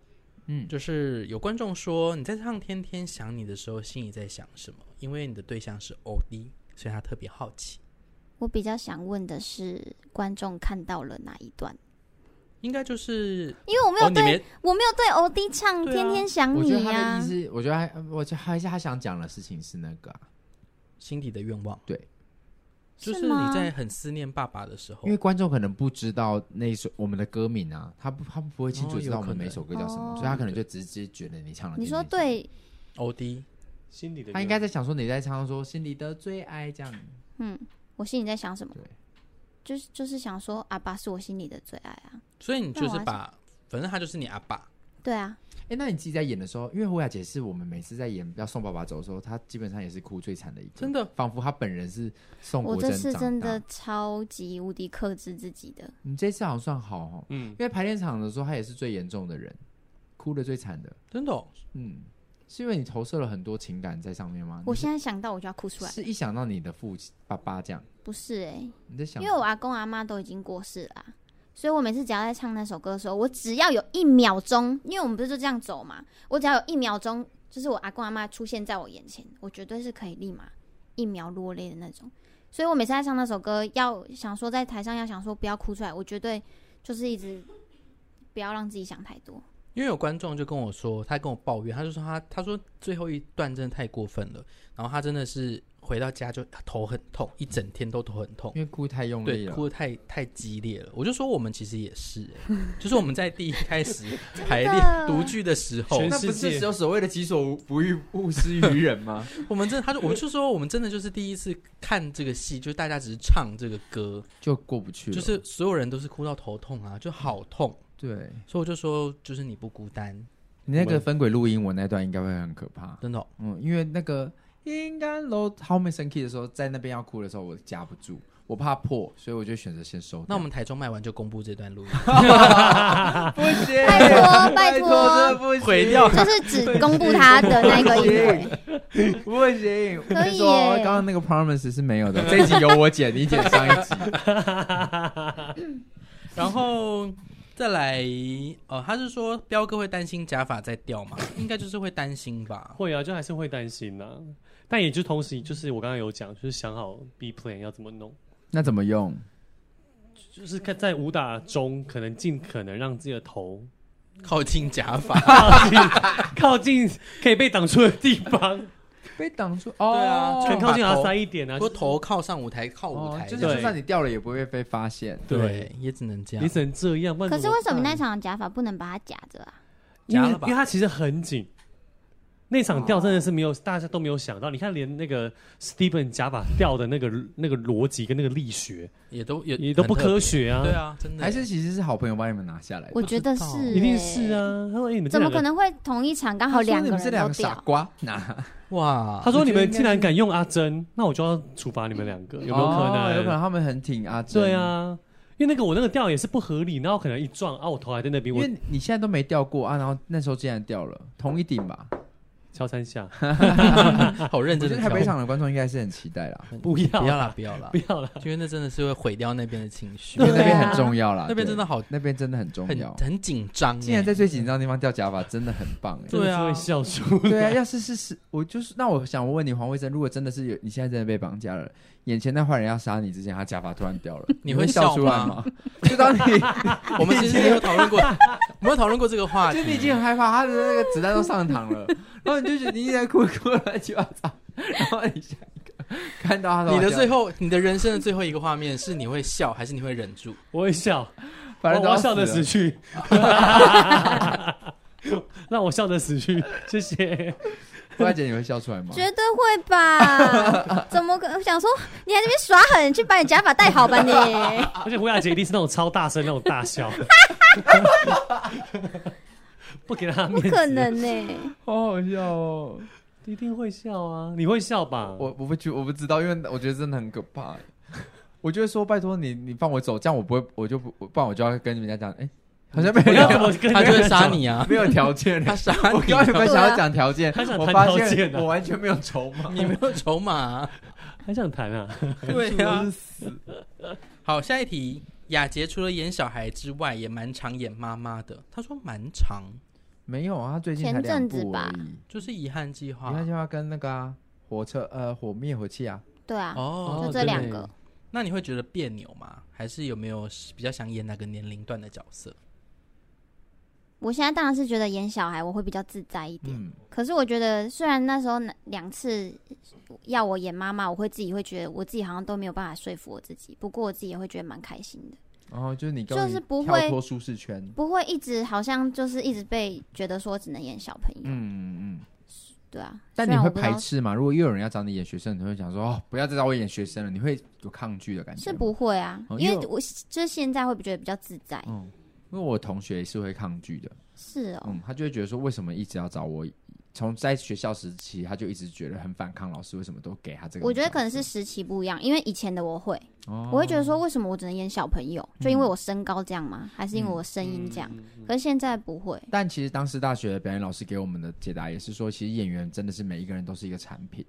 [0.47, 4.79] 嗯，就是有观众说，你在唱《天天想你》的时候，心里在想什么？
[4.99, 7.81] 因为你的对象是 OD，，所以他特别好奇。
[8.39, 11.75] 我比较想问的是，观众看到了哪一段？
[12.61, 16.65] 应该就是因为我没有对，哦、我没有对欧弟唱《天天想你》啊。
[16.65, 20.21] 我觉得他的意思，我觉得还，我觉得还是他想讲的事情是那个、啊、
[20.99, 21.79] 心底的愿望。
[21.87, 22.09] 对。
[22.97, 31.77] 就是你在很思念爸爸的时候，因为观众可能不知道那一首我们的歌名啊，他不他不会清楚知道我们每首歌叫什么，哦、所以他可能就直接觉得你唱了。
[31.77, 32.49] 你说对
[32.97, 33.45] ，，O D，
[33.91, 36.95] 心里的，他应该在想说你在唱说心里的最爱这样。
[37.39, 37.59] 嗯，
[37.97, 38.75] 我心里在想什么？
[38.75, 38.85] 对，
[39.65, 42.23] 就是就是想说阿爸是我心里的最爱啊。
[42.41, 43.35] 所以你就是把，
[43.69, 44.69] 反正他就是你阿爸。
[45.03, 45.37] 对啊。
[45.65, 52.97] 哎、欸，那你自己在演的时候，因为胡雅姐是我们每次在演要送爸爸走的时候，她基本上也是哭最惨的一个，真的，仿佛她本人是宋国珍长大。
[52.97, 55.91] 我这次真的超级无敌克制自己的。
[56.03, 59.55] 你这次好像算好哦，嗯，因为排练场的时候，她也是最严重的人，
[60.19, 62.03] 哭的最惨的，真的、哦，嗯，
[62.47, 64.63] 是因为你投射了很多情感在上面吗？
[64.67, 71.07] 我现在想到我就要哭出来，是一想到你的父亲爸爸这样，不是哎、欸，你在想，因为我阿公阿妈都已经过世了。
[71.55, 80.51] 所以我每次只要在唱那首歌的时候，我只要有一秒钟，因为我们不是就这样走嘛，我只要有一秒钟，就是我阿公阿妈出现在我眼前，我绝对是可以立马
[80.97, 82.11] 一秒落泪的那种。
[82.51, 86.43] 所以我每次在唱那首歌，要想说在台上要想说不要哭出来，我绝对
[86.83, 87.43] 就是一直
[88.33, 89.41] 不要让自己想太多。
[89.75, 94.45] 因为有观众就跟我说，他跟我抱怨，他就说他他说最后一段真的太过分了，
[94.75, 95.63] 然后他真的是。
[95.85, 100.91] 回到家就头很痛，一整天都头很痛，因为哭太用力了，对，哭得太太激烈了。
[100.95, 104.19] 我就说我们其实也是、欸， 就是我们在第一开始
[104.49, 109.27] 排练独剧的时候，那不是只有所谓的己所不欲，勿施于人吗？
[109.49, 117.77] 我们真的，他说，我们就说我们真的就是第一次看这个戏，就是大家只是唱这个歌就过不去，就是所有人都是哭到头痛啊，就好痛。
[117.97, 118.11] 对，
[118.47, 120.15] 所以我就说，就是你不孤单。
[120.67, 123.27] 你那个分轨录音，我那段应该会很可怕，真的、哦。
[123.39, 124.33] 嗯，因为那个。
[124.65, 130.25] 应该楼后面升 key 的时候，在那边要哭的时候，我夹不住，我怕破，所以我就选择先收。
[130.29, 131.91] 那我们台中卖完就公布这段录音，
[133.35, 138.49] 不行，拜托拜托，毁掉，就是只公布他的那个音
[138.91, 140.39] 轨，不行，可 以。
[140.83, 143.95] 刚刚那个 promise 是没有的，这一集由我剪，你剪上一集。
[146.35, 147.09] 然后
[147.55, 148.03] 再来，
[148.67, 151.17] 哦，他是说彪哥会担心假发在掉吗？
[151.39, 152.73] 应该就是会担心吧。
[152.77, 154.07] 会啊，就还是会担心呐。
[154.69, 158.13] 但也就同时，就是我刚刚有讲，就是想好 B plan 要怎么弄。
[158.51, 159.15] 那怎么用？
[160.31, 163.63] 就是看在武打中，可能尽可能让自己的头
[164.23, 165.15] 靠近假发，
[166.37, 166.91] 靠近
[167.23, 168.61] 可以被挡住的地方，
[169.17, 169.71] 被挡住。
[169.79, 175.17] 哦，对啊，全靠近阿塞一点啊，说头靠上舞台，靠舞台，就是就算你掉了也不会被发现。
[175.29, 177.17] 对，也只能这样，也只能这样。
[177.17, 179.55] 可是为什么那场假发不能把它夹着啊？
[180.07, 181.47] 因为因为它其实很紧。
[182.55, 184.49] 那场掉真的是没有，大家都没有想到。
[184.49, 185.29] 你看，连那个
[185.61, 190.63] Steven 假把掉的那个那个逻辑跟那个力学，也都也也都不科学啊。
[190.63, 191.25] 对啊，真的。
[191.25, 192.93] 还是其实是好朋友帮你们拿下来的？
[192.95, 194.71] 我觉得是，一定是啊。
[194.73, 198.37] 他说：“哎，你们怎么可能会同一场刚好两个人都掉？”傻瓜拿
[198.69, 199.21] 哇！
[199.25, 203.17] 他说：“你们竟然敢用阿珍，那我就要处罚你们两个，有没有可能？
[203.17, 204.41] 有可能他们很挺阿珍。
[204.41, 204.97] 对啊。”
[205.37, 208.33] 因为那个我那个掉也是不合理，然后可能一撞啊，我头还在那边。
[208.33, 211.89] 因为你现在都没掉过啊，然后那时候竟然掉了，同一顶吧，
[212.55, 213.07] 敲三下，
[214.31, 214.71] 好认真。
[214.71, 223.81] 我觉得台北场的观众应该是很期待啦，不要不要啦，不要啦，不要啦，因为那真的是会毁掉那边的情绪，因为那边很重要啦，那边真的好，那边真的很重要，很紧张。
[223.81, 227.19] 竟然在最紧张的地方掉假发，真的很棒哎，对啊，会笑出。
[227.19, 231.69] 对啊，要是是是，我就是那我想问你黄慧珍，如果真的是有你现在真的被绑架了。
[232.05, 235.45] 眼前那坏人要杀你之前，他假发突然掉了， 你会笑出来吗？
[235.89, 236.21] 就当你
[237.01, 237.99] 我们之前有讨论过，
[238.61, 239.59] 没有讨论过这个话题。
[239.59, 241.87] 就你已经很害怕，他的那个子弹都上膛了，
[242.23, 250.35] 然后你就觉得你一直在哭哭乱七八糟，然后你下一个看到他，你的最后，你的人生的最后一个画面是你会笑还是你会忍住？
[250.51, 251.07] 我会笑，
[251.61, 252.77] 反正我要笑的死去，
[255.49, 257.35] 让我笑的死去，谢谢。
[257.97, 258.89] 胡雅姐，你会笑出来吗？
[258.93, 260.87] 绝对会吧！
[260.91, 261.37] 怎么可能？
[261.37, 261.69] 我想说，
[262.05, 264.13] 你还在那边耍狠，去把你假发戴好吧你。
[264.85, 266.91] 而且胡雅姐一定是那种超大声那种大笑，
[269.87, 270.49] 不给他面子。
[270.49, 272.79] 不可能呢，好好笑哦！
[273.27, 274.35] 一定会笑啊！
[274.37, 275.15] 你会笑吧？
[275.19, 277.57] 我我不去我不知道，因为我觉得真的很可怕。
[278.41, 282.29] 我就会说拜托你，你放我走，这样我不会，我就不，不然我就要跟人家讲，哎。
[282.75, 284.67] 好像没有，他就会杀你啊！
[284.69, 285.95] 没有条件，他杀你。
[285.95, 289.51] 我刚原本想要讲条件，我发现我完全没有筹码。
[289.53, 290.69] 你没有筹码，
[291.25, 291.89] 还想谈啊？
[292.27, 292.85] 对啊。
[294.23, 295.03] 好，下一题。
[295.29, 298.43] 雅洁除了演小孩之外，也蛮常演妈妈的。
[298.51, 299.45] 他说蛮长，
[300.05, 301.73] 没有啊，他最近前阵子吧，
[302.07, 303.11] 就是遗憾计划。
[303.11, 304.13] 遗憾计划跟那个
[304.49, 307.69] 火车呃火灭火器啊，对啊，哦，就这两个。
[308.11, 309.43] 那你会觉得别扭吗？
[309.51, 312.37] 还是有没有比较想演哪个年龄段的角色？
[314.05, 319.35] 我现在当然是觉得演小孩我会比较自在一点，嗯、可是我觉得虽然那时候两次
[320.05, 325.17] 要我演妈妈，我会自己会觉得我自己好像都没有办法说服我自己，不过我自己也会觉得蛮开心的。
[325.57, 331.23] 哦，就是你就是不会脱舒适圈，不会一直好像就是一直被觉得说只能演小朋友。
[331.25, 332.01] 嗯嗯嗯，
[332.71, 333.01] 对啊。
[333.15, 334.13] 但你会排斥吗？
[334.13, 338.43] 如果又有人要找你演学生，你会想说哦，不要再找我演学生了，你会有抗拒的感觉？
[338.43, 339.81] 是不会啊，哦、因为我
[340.11, 341.65] 就是现在会觉得比较自在。
[341.67, 341.91] 嗯。
[342.35, 346.45] 因为我同学也是会抗拒的，是哦，嗯，他就会觉得说，为什么一直要找我？
[346.93, 350.67] 从在学校时期，他就一直觉得很反抗老师，为什么都给他这个？
[350.67, 355.29] 我觉得可能是时期不一样，因为以前的我会，哦、我会觉得说，为什么我只能演小朋友？
[355.41, 356.61] 就因为我身高这样吗？
[356.63, 357.89] 嗯、还是因为我声音这样？
[357.93, 359.21] 嗯嗯嗯、可是现在不会。
[359.31, 364.25] 但其实当时大学的表演老师给我们的解答也是说，其实演员真的是每一个人都是一个产品，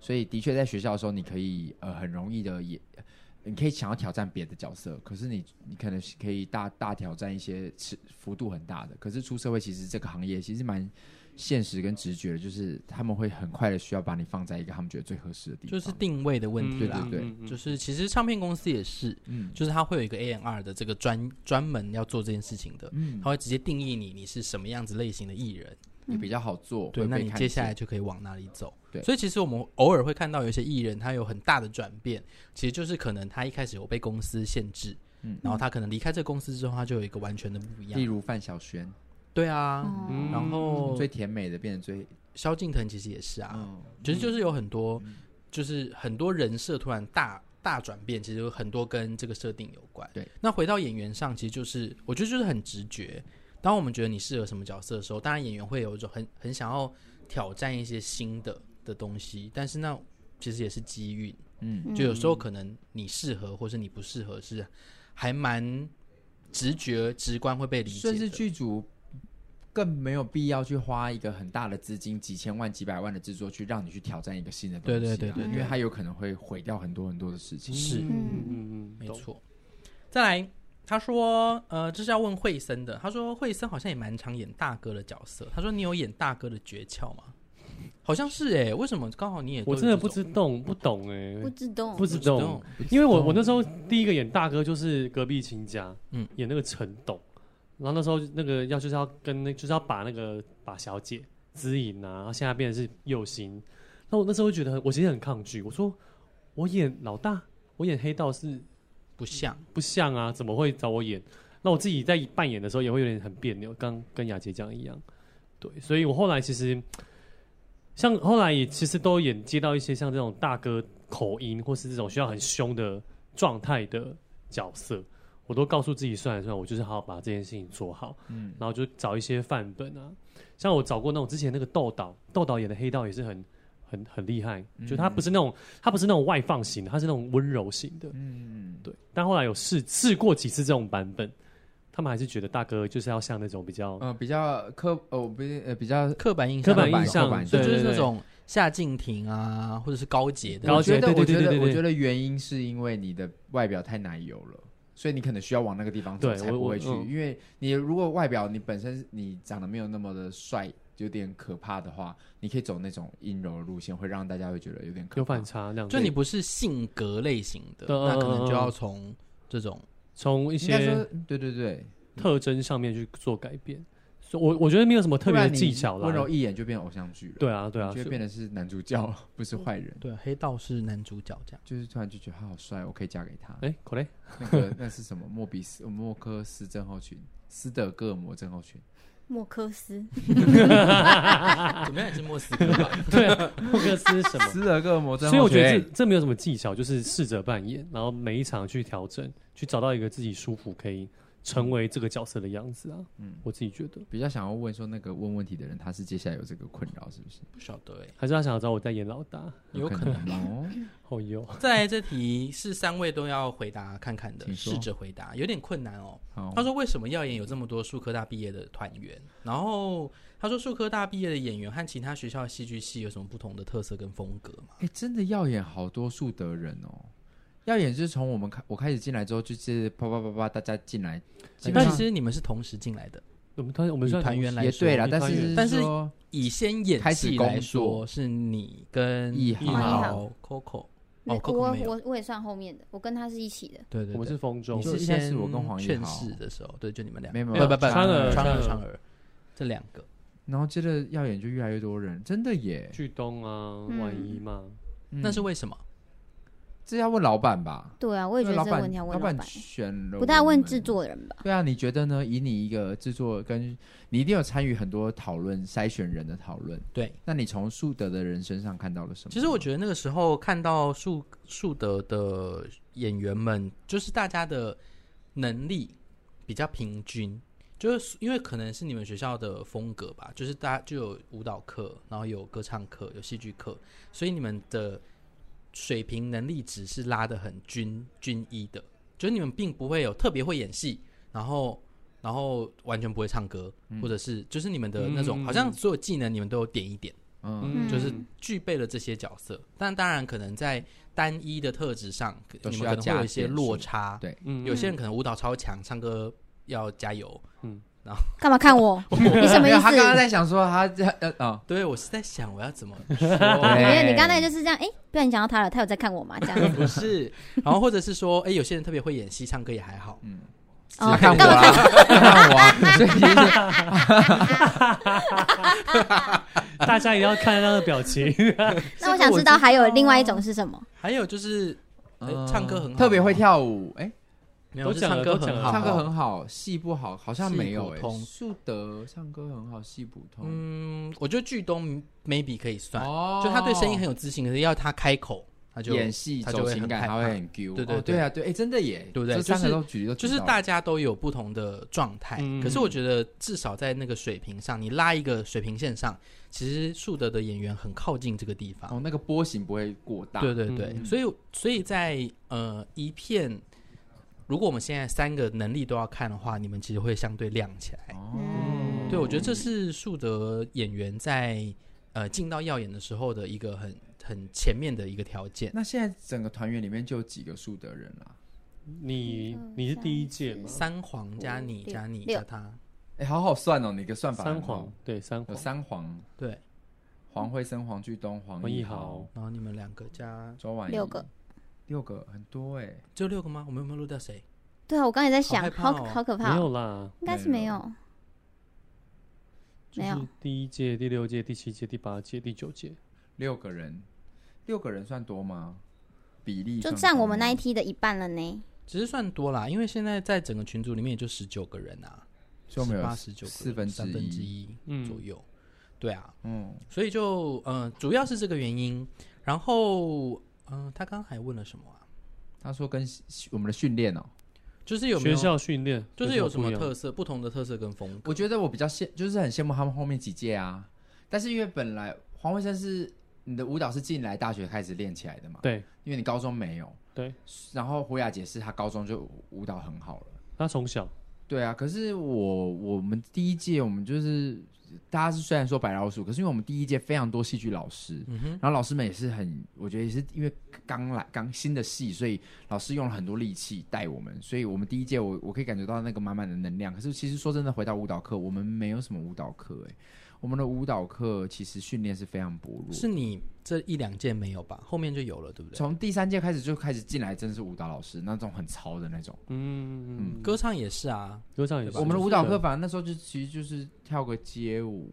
[0.00, 2.80] 所以的确在学校的时候，你可以呃很容易的演。
[3.44, 7.72] 你可以想要挑战别的角色，可是你你可能可以大大挑战一些
[8.06, 8.96] 幅度很大的。
[8.98, 10.90] 可是出社会，其实这个行业其实蛮
[11.36, 17.06] 现实跟直觉的，就是他们会很快的需要把你放在一个他们觉得最合适的地方，就是定位的问题啦。
[17.10, 25.76] 对对对，就是其实唱片公司也是，嗯，就是他会有一个 A N R 的这个专专门要做这件事情的，嗯，他会直接定义你你是什么样子类型的艺人。
[26.06, 28.72] 也比较好做，对，那你接下来就可以往哪里走？
[28.92, 32.22] 对，所以其实我们偶尔会看到有一些艺人，他有很大的转变，
[32.54, 37.98] 其实就是可能他一开始有被公司限制，嗯，然后他可能离开这个公司之后，他就有一个完全的不一样。
[37.98, 38.86] 例如范晓萱，
[39.32, 39.82] 对啊，
[40.30, 43.74] 然后最甜美的变成最萧敬腾，其实也是啊，
[44.04, 45.02] 其实就是有很多，
[45.50, 50.08] 就是很多人设突然大大转变，其实有很多跟这个设定有关。
[50.12, 53.24] 对，那回到演员上，其实就是我觉得就是很直觉。
[53.64, 56.92] 当我们觉得你适合什么角色的时候，当然演员会有一种很很想要
[57.26, 59.98] 挑战一些新的的东西，但是那
[60.38, 64.66] 其实也是机遇，嗯，就有时候可能你适合或是你不适合，是
[65.14, 65.88] 还蛮
[66.52, 68.84] 直觉直观会被理解，甚至剧组
[69.72, 79.40] 更没有必要去花一个很大的资金，几千万、几百万的制作去让你去挑战一个新的东西，对对对对，因为它有可能会毁掉很多很多的事情，是，嗯嗯嗯，没错，
[80.10, 80.50] 再来。
[80.86, 82.98] 他说：“呃，这是要问惠森的。
[83.02, 85.48] 他说惠森好像也蛮常演大哥的角色。
[85.54, 87.24] 他说你有演大哥的诀窍吗？
[88.02, 89.64] 好像是哎、欸，为什么刚好你也？
[89.66, 92.60] 我真的不知懂，不懂哎、欸，不知道，不知道，
[92.90, 97.18] 因为我我那时候第一个演大哥就是隔壁亲家，嗯，演那个陈董，
[97.78, 101.24] 然后那时候那个要就是要跟那就是要把那个把小姐
[101.54, 103.62] 指引啊，然后现在变成是右心。
[104.10, 105.90] 那我那时候会觉得我其实很抗拒，我说
[106.54, 107.40] 我演老大，
[107.78, 108.62] 我演黑道是。”
[109.16, 110.32] 不像，不像啊！
[110.32, 111.22] 怎么会找我演？
[111.62, 115.00] 那我自己在扮演的时候也会有点很别扭，刚跟雅洁讲一样。
[115.58, 116.82] 对，所以我后来其实
[117.94, 123.02] 像后来也其实都演接到一些像这种大哥口音，或是这种需要很凶的
[123.34, 124.14] 状态的
[124.50, 125.02] 角色，
[125.46, 128.16] 我都告诉自己算了算了，我就是好好把这件事情做好。
[128.28, 130.10] 嗯，然后就找一些范本啊，
[130.58, 133.42] 像我找过那种之前那个豆导，豆导演的黑道也是很
[133.88, 138.08] 很很厉害，嗯、就他不是那种他不是那种外放型的，他是那种温柔型的。
[138.12, 138.92] 嗯，对。
[139.12, 141.30] 但后来有试试过几次这种版本。
[141.96, 150.74] 他们还是觉得大哥就是要像那种比较，呃，比较刻，哦，不，呃，比较刻板印象，刻板印象，对，就是那种夏静婷啊，或者是高洁的。
[150.74, 154.58] 我觉得，我觉得，我觉得原因是因为你的外表太奶油了，
[154.96, 156.88] 所以你可能需要往那个地方走才不会去。
[156.88, 160.68] 因为你如果外表你本身你长得没有那么的帅，
[160.98, 165.72] 有点可怕的话，你可以走那种阴柔的路线，会让大家会觉得有点可怕有反差。
[165.72, 169.14] 那样，就你不是性格类型的，那可能就要从
[169.48, 169.80] 这种。
[170.16, 171.84] 从一些对对对
[172.14, 173.84] 特征上面去做改变，
[174.20, 176.06] 所以我我觉得没有什么特别的技巧了。
[176.06, 177.34] 温柔一眼就变偶像剧了。
[177.40, 179.92] 对啊，对啊，就变得是男主角， 不是坏人。
[179.98, 183.58] 对，黑道是男主角这样，就是突然就觉得他好帅，我可以嫁给他。
[183.62, 184.06] 哎，可嘞，
[184.38, 185.26] 那个那是什么？
[185.28, 187.18] 莫比斯莫科斯症候群，
[187.48, 188.80] 斯德哥尔摩症候群。
[189.26, 190.34] 莫科斯，怎
[191.94, 192.90] 么样也是莫斯科吧？
[193.10, 194.46] 对啊，莫科斯什么？
[194.48, 195.28] 斯德哥尔摩症。
[195.30, 201.08] 所以我觉得这这没有什么技巧，就是试着扮演，然后每一场去调整，去找到一个自己舒服可以。
[201.44, 207.40] 成为这个角色的样子啊，嗯，我自己觉得比较想要问说，那个问问题的人，他是接下来有这个困扰是不是？
[207.52, 209.52] 不晓得哎、欸，还是他想要找我代演老大？
[209.72, 210.66] 有可能哦。
[211.02, 216.18] 好有， 再来这题是三位都要回答看看的，试着回答，有点困难哦。
[216.56, 219.20] 他说为什么耀眼有这么多树科大毕业的团员？
[219.42, 224.68] 然后他说树科大毕业的演员和其他学校戏剧系有什么不同的特色跟风格吗？
[224.78, 227.04] 哎、欸，真的耀眼好多树德人哦。
[227.64, 231.20] 耀眼就是从我们开我开始进来之后，就是啪啪啪啪，大家进来。
[231.72, 233.22] 但其实你们是同时进来的，
[233.54, 235.76] 我们团我们团员来也对了，但是但是
[236.30, 240.86] 以先演戏来说，是你跟一豪、Coco。
[241.26, 243.80] 哦，我我我也算后面的，我跟他是一起的。
[243.88, 244.82] 对对，我们是风中你。
[244.82, 247.32] 是先我跟黄义豪的时候，对，就你们俩。
[247.32, 249.00] 没有没有，不不不，川儿川儿川儿
[249.54, 250.04] 这两个，
[250.44, 252.90] 然后接着耀眼就越来越多人，真的耶。
[252.92, 254.64] 剧东啊，万一嘛，
[255.08, 255.74] 那是为什么？
[256.86, 257.90] 这要问老板吧？
[257.98, 259.34] 对啊，我也觉得这个问题要问老板。
[259.34, 261.36] 老板选了，不太问制作人吧？
[261.42, 262.24] 对啊，你觉得呢？
[262.24, 263.76] 以你一个制作，跟
[264.10, 266.78] 你一定有参与很多讨论、筛选人的讨论。
[266.92, 269.30] 对，那你从树德的人身上看到了什么？
[269.30, 274.76] 其实我觉得那个时候看到树树德的演员们，就是大家的
[275.32, 275.88] 能力
[276.44, 277.40] 比较平均，
[277.78, 283.74] 就是因为可能是你们学校的风格吧，就是大家就有舞蹈课，然后有歌唱课，有戏剧课，
[284.12, 285.00] 所以你们的。
[285.74, 288.82] 水平能力值是拉的很均均一的，
[289.18, 291.00] 就是你们并不会有特别会演戏，
[291.32, 291.82] 然后
[292.22, 298.10] 然后完全不会唱歌，嗯、或者是就是你们的那种，嗯、好像所有技能你们都有点一点，嗯，就是
[298.40, 300.82] 具备了这些角色，但当然可能在
[301.14, 306.32] 单一的特质上，你们可能会有一些落差，对，嗯、有些人可能舞蹈超强，唱歌
[306.66, 307.82] 要加油，嗯。
[308.38, 309.02] 干嘛看我？
[309.10, 309.80] 你什么意思？
[309.80, 310.88] 他刚刚在想说他
[311.20, 313.28] 呃 哦，对我是在想我要怎么说。
[313.74, 316.36] 没有，你刚才就是这样，哎，不然你讲到他了，他有在看我吗？
[316.40, 317.32] 这样 不是，
[317.64, 320.38] 然后或者是说，哎，有些人特别会演戏，唱歌也还好，嗯，
[320.98, 321.62] 哦看我啊，
[322.06, 323.08] 看我啊，所以
[326.86, 328.34] 大家也要看他的表情。
[329.00, 330.78] 那我想知道还有另外一种是什么？
[331.00, 331.78] 还有就是，
[332.46, 334.10] 唱歌很好，特别会跳舞，哎。
[334.82, 338.00] 都唱歌很好，唱歌很好，戏不好，好像没有诶。
[338.24, 340.44] 树德唱歌很好，戏普通。
[340.48, 343.04] 嗯，我觉得剧东 maybe 可以算，
[343.42, 347.74] 就他对声音很有自信，可是要他开口，他就演戏走情感，他会很 Q。
[347.74, 349.40] 对对对啊，对，哎，真的耶，对不对？
[349.42, 356.18] 就是就是大家都有不同的状态，可是我觉得至少在那个水平上，你拉一个水平线上，
[356.50, 360.40] 其实树德的演员很靠近这个地方，哦，那个波形不会过大。
[360.40, 363.60] 对对对，所以所以在呃一片。
[364.46, 368.14] 如果我们现在三个能力都要看的话，你们其实会相对亮起来。
[368.14, 371.74] 哦，对，我觉得这是树德演员在
[372.12, 375.70] 呃进到耀眼的时候的一个很很前面的一个条件。
[375.72, 378.36] 那现在整个团员里面就有几个树德人啊？
[379.00, 380.68] 你你是第一届吗？
[380.68, 382.70] 三黄加你加你加他，
[383.16, 384.44] 哎，好好算哦，你个算法。
[384.44, 386.60] 三黄对三黄有三黄对，
[387.30, 391.24] 黄慧生、黄巨东、黄义豪，然后你们两个加周婉六个。
[391.86, 393.64] 六个很多哎，就六个吗？
[393.66, 394.42] 我们有没有漏掉谁？
[394.86, 397.92] 对啊，我刚才在想，好好可怕，没有啦，应该是没有，
[399.94, 400.26] 没有。
[400.40, 402.94] 第一届、第六届、第七届、第八届、第九届，
[403.36, 404.02] 六个人，
[404.66, 405.76] 六个人算多吗？
[406.44, 408.62] 比例就占我们那一梯的一半了呢。
[408.86, 412.26] 其实算多啦，因为现在在整个群组里面也就十九个人啊，
[412.68, 414.02] 十八十九个，四分之
[414.42, 414.68] 一
[415.06, 415.42] 左右。
[415.98, 419.06] 对啊，嗯，所以就嗯、呃，主要是这个原因。
[419.44, 422.00] 然后嗯、呃，他刚刚还问了什么啊？
[422.62, 423.06] 他说跟
[423.50, 424.24] 我们的训练哦，
[424.84, 428.30] 就是有没有学校训练，就是有什么特色，不同的特色跟风格。
[428.30, 430.88] 我觉得我比较羡，就是很羡慕他们后面几届啊。
[431.28, 433.12] 但是因为本来黄慧生是
[433.44, 437.34] 你的舞蹈是进来大学开始练起来的嘛，对，因为你高中没有，对。
[437.72, 441.06] 然后胡雅姐是她高中就舞蹈很好了，她从小
[441.46, 441.74] 对啊。
[441.74, 444.62] 可是我我们第一届我们就是
[445.10, 450.52] 大家是虽然说白老鼠，可是因为我们第一届非常多戏剧老师，嗯，然后老师们也是很，我觉得也是因为
[450.86, 456.92] 刚来刚新的戏，所以老师用了很多力气带我们，所以我们第一届我我可以感觉到那个满满的能量。
[456.92, 459.94] 可是其实说真的，回到舞蹈课，我们没有什么舞蹈课哎。
[460.44, 464.78] 我们的舞蹈课其实训练是非常薄弱，是你这一两届没有吧？
[464.84, 465.74] 后面就有了，对不对？
[465.74, 469.34] 从第三届开始就开始进来，真的是舞蹈老师那种很糙的那种。
[469.46, 471.96] 嗯嗯，歌唱也是啊，歌唱也是。
[471.96, 475.10] 我们的舞蹈课反正那时候就其实就是跳个街舞，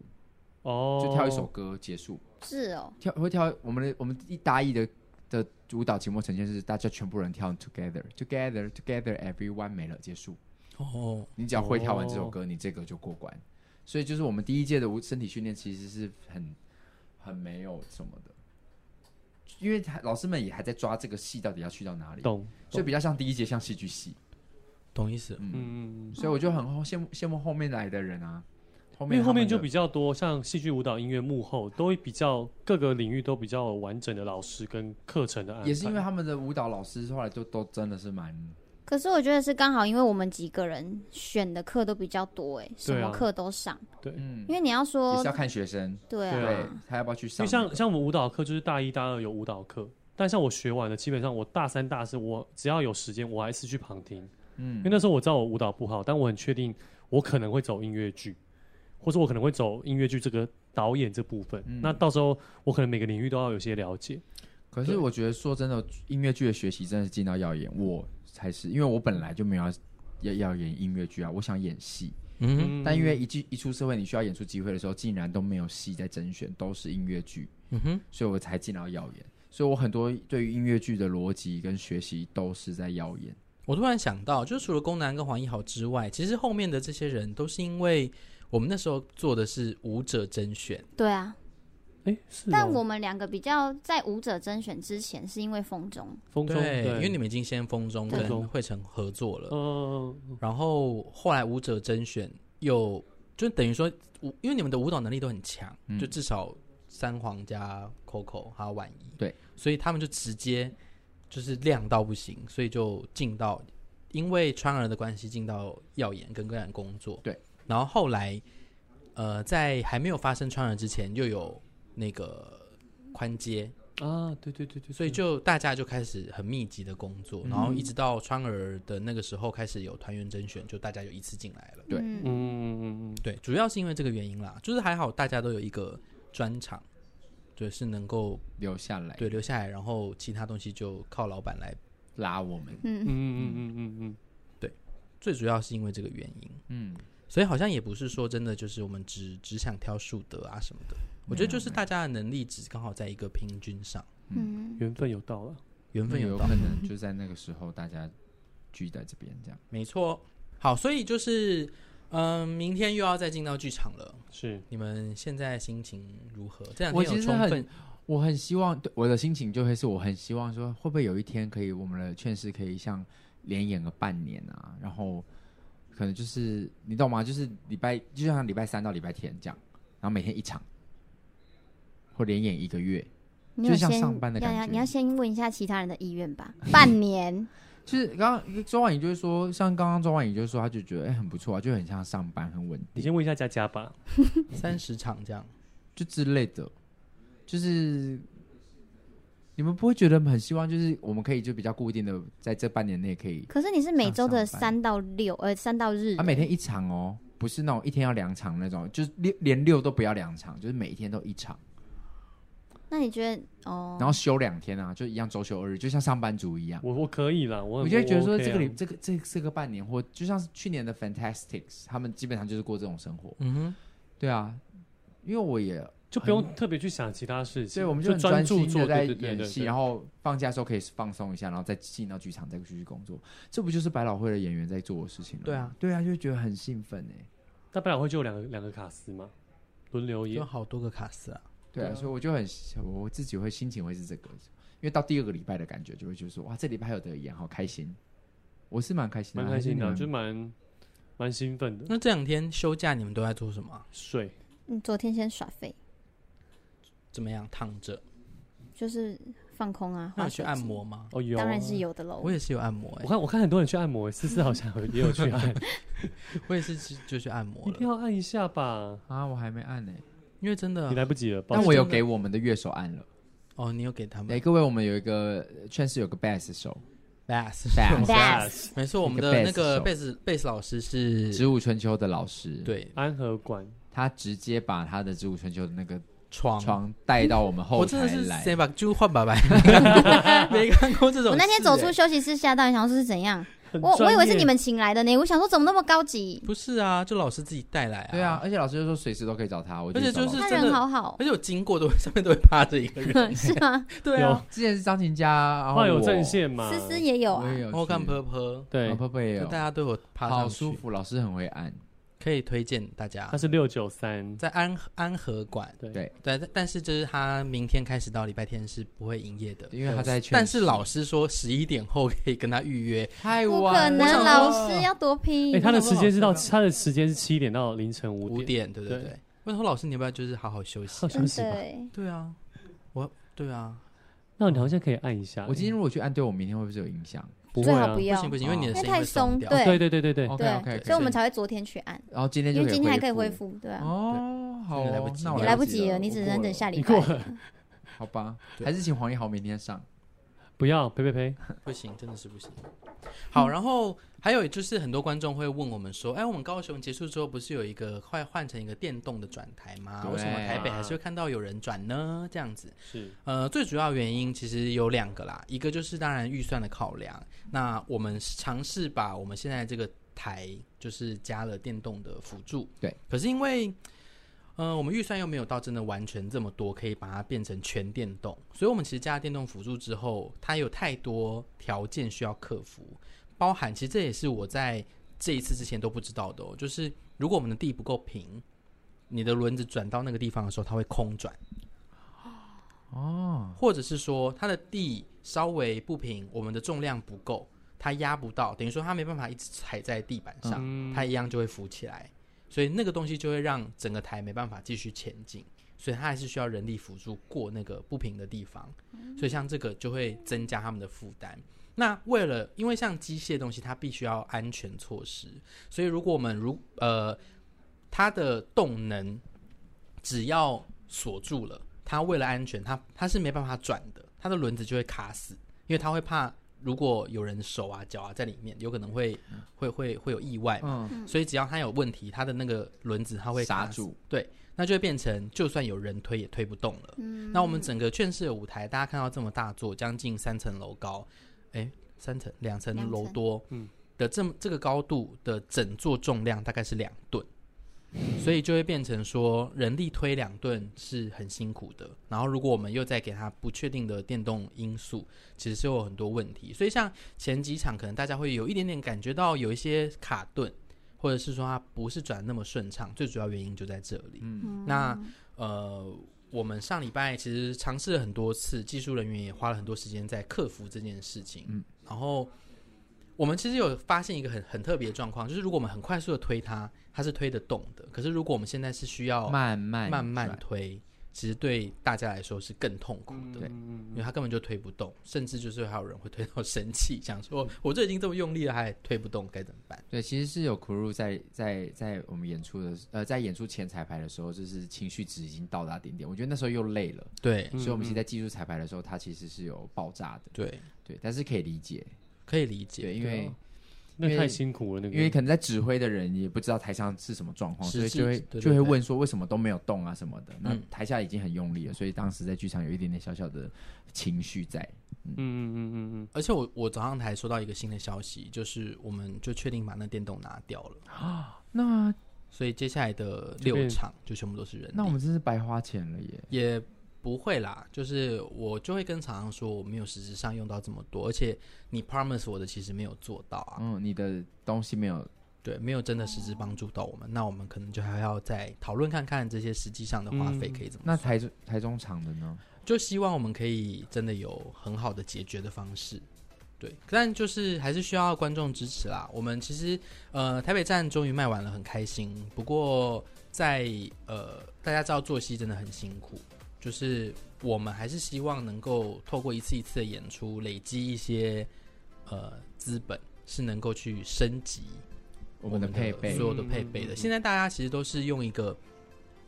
[0.64, 2.20] 哦，就跳一首歌结束。
[2.42, 4.86] 是哦，跳会跳我们的我们一大一的
[5.30, 10.36] 的舞蹈节目呈现是大家全部人跳 together together together everyone 没了结束。
[10.76, 13.34] 哦，你只要会跳完这首歌，你这个就过关。
[13.92, 16.56] 所以就是我们第一届的身体训练其实是很
[17.18, 18.30] 很没有什么的，
[19.58, 24.14] 因为老师们也还在抓这个戏到底要去到哪里，懂，所以比较像第一届像戏剧系，
[24.94, 25.36] 懂意思？
[25.38, 28.42] 嗯，嗯，所以我就很羡慕羡慕后面来的人啊，
[28.96, 38.34] 后因面为后面就比较多，像戏剧、舞蹈、音乐幕后都会比较各个领域都比较完整的老师跟课程的安排，也是因为他们的舞蹈老师后来就都真的是蛮。
[38.92, 43.80] 可是我觉得是刚好，因为我们几个人选的课都比较多，哎，什么课都上。
[44.02, 47.42] 对，嗯，因为你要说也是要看学生，对啊，他要不要去因上？
[47.46, 54.28] 为像像我们舞蹈课就是大一大二有舞蹈课，但像我学完了，基本上我大三大四我只要有时间，我还是去旁听。
[54.56, 56.74] 嗯因为那时候我知道我舞蹈不好，但我很确定
[57.08, 58.36] 我可能会走音乐剧，
[58.98, 61.64] 或者我可能会走音乐剧这个导演这部分。
[61.66, 64.20] 嗯那到时候我可能每个领域都要有些了解。
[64.70, 69.72] 可是我觉得说真的，音乐剧的学习真的是进到耀眼，我才是，因为我本来就没有要
[70.22, 72.10] 要要演音乐剧啊，我想演戏，
[72.40, 83.36] 嗯，但因为一进一出社会，你需要演出机会的时候，竟然都没有戏在甄选，都是音乐剧，嗯哼，所以我才进到耀眼，所以我很多对于音乐剧的逻辑跟学习都是在耀眼。
[83.66, 88.10] 我突然想到，就除了宫南跟黄义豪之外，其实后面的这些人都是因为
[88.50, 91.36] 我们那时候做的是舞者甄选，对啊。
[92.04, 92.52] 哎，是哦。
[92.52, 102.30] 但我们两个比较在舞者甄选之前，是因为风中，风中对，对，因为你们已经先风中跟惠成合作了，嗯，然后后来舞者甄选
[102.60, 103.04] 又
[103.36, 103.90] 就等于说
[104.20, 105.98] 舞，因为你们的舞蹈能力都很强，嗯。
[105.98, 106.54] 就至少
[106.88, 110.70] 三皇加 Coco 还有婉仪，对，所以他们就直接
[111.30, 113.62] 就是亮到不行，所以就进到
[114.10, 118.40] 因为川儿的关系进到耀眼跟个人工作，对，然后后来
[119.14, 121.58] 呃在还没有发生川儿之前，又有
[121.94, 122.60] 那个
[123.12, 123.70] 宽街。
[124.00, 127.50] 啊，对对对对，所以就大家就开始很密集的工作，嗯。
[127.50, 131.84] 然后一直到川儿的那个时候开始有团员甄选，就大家就一次进来了。
[131.88, 131.98] 对。
[131.98, 132.22] 嗯。
[132.22, 135.98] 嗯嗯嗯嗯，对，主要是因为这个原因啦，就是还好大家都有一个
[136.32, 136.82] 专场，
[137.54, 141.74] 对，是能够留下来，对留下来，然后其他东西就靠老板来。
[142.16, 143.08] 拉我们，嗯嗯嗯。
[143.08, 144.16] 嗯嗯嗯。
[144.60, 144.70] 嗯，
[145.18, 146.94] 最主要是因为这个原因，嗯，
[147.26, 150.94] 所以好像也不是说真的就是我们只只想挑树德啊什么的，
[151.28, 155.56] 我觉得就是大家的能力值刚好在一个平均上，嗯，缘分有到了，
[155.92, 156.56] 缘分有到有可。
[156.56, 158.08] 能就在那个时候大家
[158.72, 159.58] 聚在这边这样。
[159.70, 160.20] 没错。
[160.58, 161.68] 好，所以就是
[162.10, 164.14] 嗯、明天又要再进到剧场了。
[164.30, 166.64] 是你们现在心情如何？
[166.74, 167.66] 这两我天有其实很充分
[168.06, 173.04] 我很希望，对我的心情就会是我很希望说，会不会有一天可以，我们的劝世可以像
[173.42, 175.24] 连演个半年啊，然后
[175.96, 177.22] 可能就是你懂吗？
[177.24, 179.56] 就是礼拜就像礼拜三到礼拜天这样，
[180.00, 180.60] 然后每天一场，
[182.14, 183.04] 或连演一个月，
[183.54, 184.66] 你有先就像上班的感觉。
[184.70, 186.54] 你要先问一下其他人的意愿吧。
[186.70, 187.46] 半年，
[187.84, 193.92] 就是刚刚周婉仪就是说，像刚刚周婉仪就是说，他就觉得哎、很不错啊，就很像上班，很稳定，你先问一下佳佳吧，
[194.52, 195.44] 三十场这样，
[195.94, 196.70] 就之类的，
[197.44, 198.18] 就是
[199.54, 203.40] 你们不会觉得很希望，就是我们可以就比较固定的在这半年内可以。
[203.48, 204.60] 可是你是每周的上班。
[204.60, 211.58] 三到六，呃，三到日，啊，每天一场哦，不是那种一天要两场那种，就是六连六都不要两场，就是每一天都一场，
[212.92, 213.96] 那你觉得哦？
[213.98, 216.78] 然后休两天啊，就一样周休二日，就像上班族一样。
[216.84, 223.34] 我我可以了，我我就会觉得说，OK 啊这个礼、这个这这个半年，或就像是去年的 Fantastics，他们基本上就是过这种生活。
[223.38, 223.74] 嗯哼，
[224.18, 224.54] 对啊，
[225.24, 233.18] 因为我也，就不用特别去想其他事情，所以我们就很专注做在演戏，然后放假的时候可以放松一下，然后再进到剧场再继续工作。
[233.50, 235.44] 这不就是百老汇的演员在做的事情吗？
[235.46, 237.24] 对啊，对啊，就觉得很兴奋哎。
[237.72, 239.30] 那百老汇就有两个两个卡司嘛，
[239.92, 240.44] 轮流演有。
[240.44, 241.40] 好多个卡司啊。
[241.72, 242.46] 对啊，对啊所以我就很
[242.84, 244.38] 我自己会心情会是这个，因
[244.82, 247.94] 为到第二个礼拜的感觉就会觉得说哇，这礼拜还有得演，好开心。
[248.68, 250.52] 我是蛮开心的，蛮开心的，还就是蛮
[251.16, 251.84] 蛮兴奋的。
[251.88, 253.86] 那这两天休假你们都在做什么啊？
[253.90, 254.30] 睡，
[254.66, 255.74] 嗯，昨天先耍废，
[257.10, 257.46] 怎么样？
[257.50, 258.02] 躺着？
[258.74, 259.16] 就是
[259.52, 261.06] 放空啊，那有去按摩吗？
[261.12, 261.76] 哦有，当然是。
[261.76, 262.20] 有的喽。
[262.24, 265.54] 我也是有按摩哎、我看我看很多人去按摩，思思好像也有去按，
[266.48, 268.98] 我也是去就去按摩一定，要按一下吧。
[269.08, 269.92] 啊，我还没按呢、
[270.42, 270.90] 因为真的。
[270.90, 273.02] 你来不及了，抱但歉我有给我们的乐手按了。
[273.54, 276.76] 哦，你有给他哎，们各位，我们有一个确实有个 bass 手。
[277.24, 279.82] Bass bass Bass 没错，我们的 bass 那个手。
[279.84, 282.90] 贝斯贝斯老师是植物春秋的老师，，对。
[282.94, 286.58] 安和馆他直接把他的植物春秋的那个床。
[286.58, 288.42] 床带到我们后我真的是台来。
[288.42, 289.34] 谁把就换爸爸，
[290.50, 291.30] 没看过这种。
[291.30, 293.46] 我那天走出休息室吓到，想说是怎样？
[293.72, 296.40] 很我我以为是你们请来的呢，我想说怎么那么高级？
[296.46, 298.08] 不是啊，就老师自己带来啊。
[298.12, 300.48] 对啊，，而且老师就说随时都可以找他，我而且就是他。
[300.52, 301.16] 人好好。
[301.18, 303.12] 而，且我经过都会上面都会趴着一个人。
[303.34, 303.84] 是吗？
[304.04, 306.70] 对啊，之前是张琴佳，然后有阵，线嘛？
[306.70, 308.90] 思思也有啊，我也有去，我看婆婆，对。
[308.90, 309.44] 哦，婆婆也有。
[309.46, 311.72] 大，家都有趴好舒服，老师很会按，
[312.22, 313.28] 可以推荐大家。
[313.30, 313.38] 他。
[313.38, 315.90] 是六九三，在安安和馆，对。
[315.90, 316.12] 对。
[316.22, 325.54] 对，但但是就是他明天开始到礼拜天是不会营业的，因为他在，但是老师说十一点后可以跟他预约，太不可晚了，能，老师要多拼。
[325.56, 325.60] 哎，。
[325.60, 329.02] 他的时间是到他的时间是七点到凌晨五点，五点，对对对。
[329.08, 329.18] 对。
[329.44, 331.00] 我说老师，你要不要就是好好休息？
[331.00, 331.08] 好？
[331.08, 331.56] 真休息吧。
[331.92, 332.32] 对啊，
[332.92, 333.76] 我对啊，
[334.36, 335.46] 那你好像可以按一下。
[335.48, 339.48] 我今天如果去按，对我明天会不会是有影响不会啊最好不，要，不行不行，因为你的声音太会松掉。
[339.50, 343.30] 对对对对对对，？OK 对 OK，所以我们才会昨天去按，然后今天就可以因为今天还可以恢恢。
[343.30, 347.06] 复，对啊，哦，好哦，来不及那我你来不及了，你只能等下礼你过拜。
[347.14, 347.24] 了，
[347.98, 348.36] 好吧？
[348.56, 349.80] 对还是请黄一豪明天上。
[350.56, 351.34] 不要，呸呸呸，
[351.64, 352.50] 不行，真的是不行。
[353.30, 360.08] 好，然后还有就是很多观众会问我们说，哎，我们高雄结束之后不是有一个快换成一个电动的转台吗？
[360.12, 362.28] 为什么台北还是会看到有人转呢？
[362.30, 367.20] 这样子，是呃，最主要原因其实有两个啦，一个就是当然预算的考量，
[367.50, 370.48] 那我们尝试把我们现在这个台
[370.78, 373.74] 就是加了电动的辅助，对，可是因为。
[374.56, 382.86] 呃，我们预算又没有到真的完全这么多，可以把它变成全电动，所以我们其实加了电动辅助之后，它有太多条件需要克服，
[383.42, 384.84] 包含其实这也是我在
[385.18, 388.40] 这一次之前都不知道的哦，就是如果我们的地不够平，
[389.08, 391.36] 你的轮子转到那个地方的时候，它会空转。
[392.90, 397.48] 哦，或者是说它的地稍微不平，我们的重量不够，
[397.80, 402.08] 它压不到，等于说它没办法一直踩在地板上，嗯它一样就会浮起来，
[402.48, 405.44] 所以那个东西就会让整个台没办法继续前进，
[405.76, 408.72] 所以它还是需要人力辅助过那个不平的地方，
[409.18, 411.36] 所以像这个就会增加他们的负担。
[411.74, 415.28] 那为了，因为像机械的东西，它必须要安全措施，
[415.70, 417.16] 所以如果我们如呃
[417.90, 419.20] 它的动能
[420.02, 421.60] 只要锁住了。
[421.84, 425.34] 它为了安全，它它是没办法转的，它的轮子就会卡死，
[425.66, 429.18] 因为它会怕如果有人手啊脚啊在里面，有可能会
[429.56, 430.88] 会会会有意外嘛。
[430.92, 436.94] 嗯，所以只要它有问题，它的那个轮子它会卡住，对，那就会变成就算有人推也推不动了。
[436.98, 441.06] 嗯那我们整个劝世的舞台，大家看到这么大座，将近三层楼高，
[441.52, 447.24] 哎，三层两层两层楼多，嗯的这么这个高度的整座重量大概是两吨。
[448.18, 451.90] 所以就会变成说，人力推两吨是很辛苦的。
[452.08, 456.54] 然后，如果我们又再给它不确定的电动因素，其实是有很多问题。
[456.54, 460.50] 所以，像前几场，可能大家会有一点点感觉到有一些卡顿，
[460.96, 462.90] 或者是说它不是转得那么顺畅。
[462.96, 464.20] 最主要原因就在这里。
[464.22, 464.98] 嗯那
[465.36, 465.94] 呃，
[466.32, 471.44] 我们上礼拜其实尝试了很多次，技术人员也花了很多时间在克服这件事情。
[471.48, 472.26] 嗯，然后
[473.16, 477.86] 我们其实有发现一个很很特别的状况，就是如果我们很快速的推它，它是推得动的。
[477.92, 480.80] 可是如果我们现在是需要慢慢慢慢转推，
[481.12, 483.40] 其实对大家来说是更痛苦的。
[483.40, 489.84] 对因为他根本就推不动，甚至就是还有人会推到生气，想说我这已经这么用力了，还推不动，该怎么办？
[489.90, 496.08] 对，其实是有 crew 在在在我们演出的呃，在演出前彩排的时候，就是情绪值已经到达顶点。
[496.08, 500.22] 我觉得那时候又累了，对嗯所以我们其实在技术彩排的时候，它其实是有爆炸的。
[500.32, 501.86] 对，对，但是可以理解，
[502.24, 502.82] 可以理解。
[502.82, 503.30] 对，因为
[504.08, 510.32] 那太辛苦了，那个因为可能在指挥的人也不知道台上是什么状况，所以就会就会问说为什么都没有动啊什么的。
[510.40, 513.50] 那嗯台下已经很用力了，所以当时在剧场有一点点小小的
[513.92, 514.66] 情绪在。
[515.04, 521.92] 嗯嗯嗯嗯嗯，而且我我早上台收到一个新的消息，就是我们就确定把那电动拿掉了啊， 那
[522.30, 524.70] 所以接下来的六场就全部都是人。
[524.72, 526.24] 那我们真是白花钱了耶！
[526.30, 526.62] 也
[527.02, 531.36] 不会啦，就是我就会跟厂商说，我没有实质上用到这么多，而且
[531.70, 533.58] 你 promise 我的其实没有做到啊。
[533.60, 535.06] 嗯，你的东西没有
[535.42, 540.86] 对，没有真的实质帮助到我们，那我们可能就还要再讨论看看这些实际上的花费可以怎么、嗯。
[540.86, 542.38] 那台中台中场的呢？
[542.64, 546.00] 就希望我们可以真的有很好的解决的方式。
[546.60, 549.10] 对，但就是还是需要观众支持啦。
[549.12, 549.76] 我们其实
[550.12, 552.24] 呃台北站终于卖完了，很开心。
[552.36, 553.68] 不过在
[554.06, 556.16] 呃大家知道作息真的很辛苦，
[556.62, 561.46] 就是我们还是希望能够透过一次一次的演出，累积一些
[562.08, 564.62] 呃资本，是能够去升级
[565.42, 566.96] 我们的配备，所有的配备的。
[566.96, 568.56] 现在大家其实都是用一个。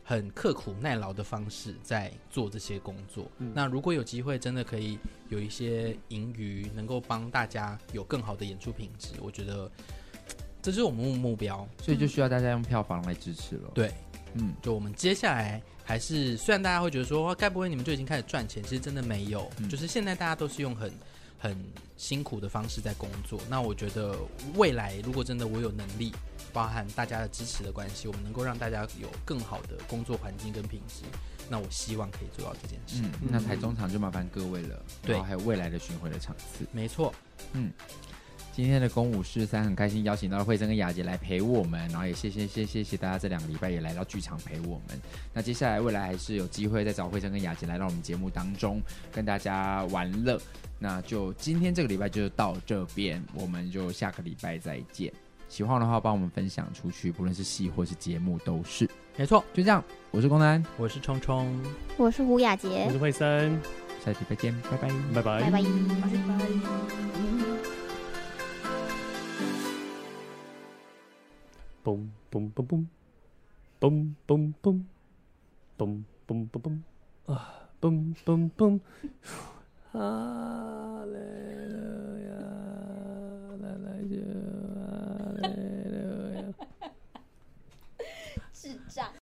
[0.07, 3.25] 很刻苦耐劳的方式在做这些工作。
[3.39, 9.67] 嗯、那如果有机会，真的可以有一些盈余，能够帮大家有更好的演出品质，我觉得
[10.61, 11.67] 这是我们目目标。
[11.81, 13.71] 所以就需要大家用票房来支持了。
[13.73, 13.91] 对，
[14.35, 18.61] 嗯，就我们接下来还是，虽然大家会觉得说，该不会你们就已经开始赚钱？
[18.63, 20.91] 其实真的没有，嗯、就是现在大家都是用很
[21.37, 21.55] 很
[21.95, 23.39] 辛苦的方式在工作。
[23.49, 24.17] 那我觉得
[24.55, 26.11] 未来如果真的我有能力。
[26.53, 31.03] 包含大家的支持的关系，我们能够让大家有更好的工作环境跟品质。
[31.49, 33.03] 那我希望可以做到这件事。
[33.03, 34.81] 嗯，那台中场就麻烦各位了。
[35.01, 36.65] 对，还有未来的巡回的场次。
[36.71, 37.13] 没错。
[37.51, 37.69] 嗯，
[38.55, 44.97] 今天的公五十三很开心邀请到了慧珍跟雅洁来陪我们，然后也谢谢谢谢谢大家这两个礼拜也来到剧场陪我们。
[45.33, 48.81] 那接下来未来还是有机会再找慧珍跟雅洁来到我们节目当中
[49.11, 50.39] 跟大家玩乐。
[50.79, 55.11] 那就今天这个礼拜就到这边，我们就下个礼拜再见。
[55.49, 58.89] 喜欢的话，帮我们分享出去，不论是戏或是节目都是。
[59.17, 59.83] 没错，就这样。
[60.11, 61.53] 我是龚南，我是聪聪，
[61.97, 63.59] 我是胡雅洁，我是慧森。
[64.05, 65.67] 下期再见，拜拜，拜拜，拜拜，拜
[66.39, 67.84] 拜。
[71.85, 72.87] 嘣嘣嘣嘣，
[73.79, 74.81] 嘣嘣嘣，
[75.77, 76.81] 嘣嘣嘣嘣，
[77.31, 78.79] 啊，嘣嘣嘣，
[79.91, 81.19] 啊嘞
[82.25, 82.33] 呀，
[83.61, 84.17] 来来就
[84.81, 84.81] 啊
[85.37, 85.45] 嘞
[86.33, 86.37] 呀，
[88.51, 89.13] 智障。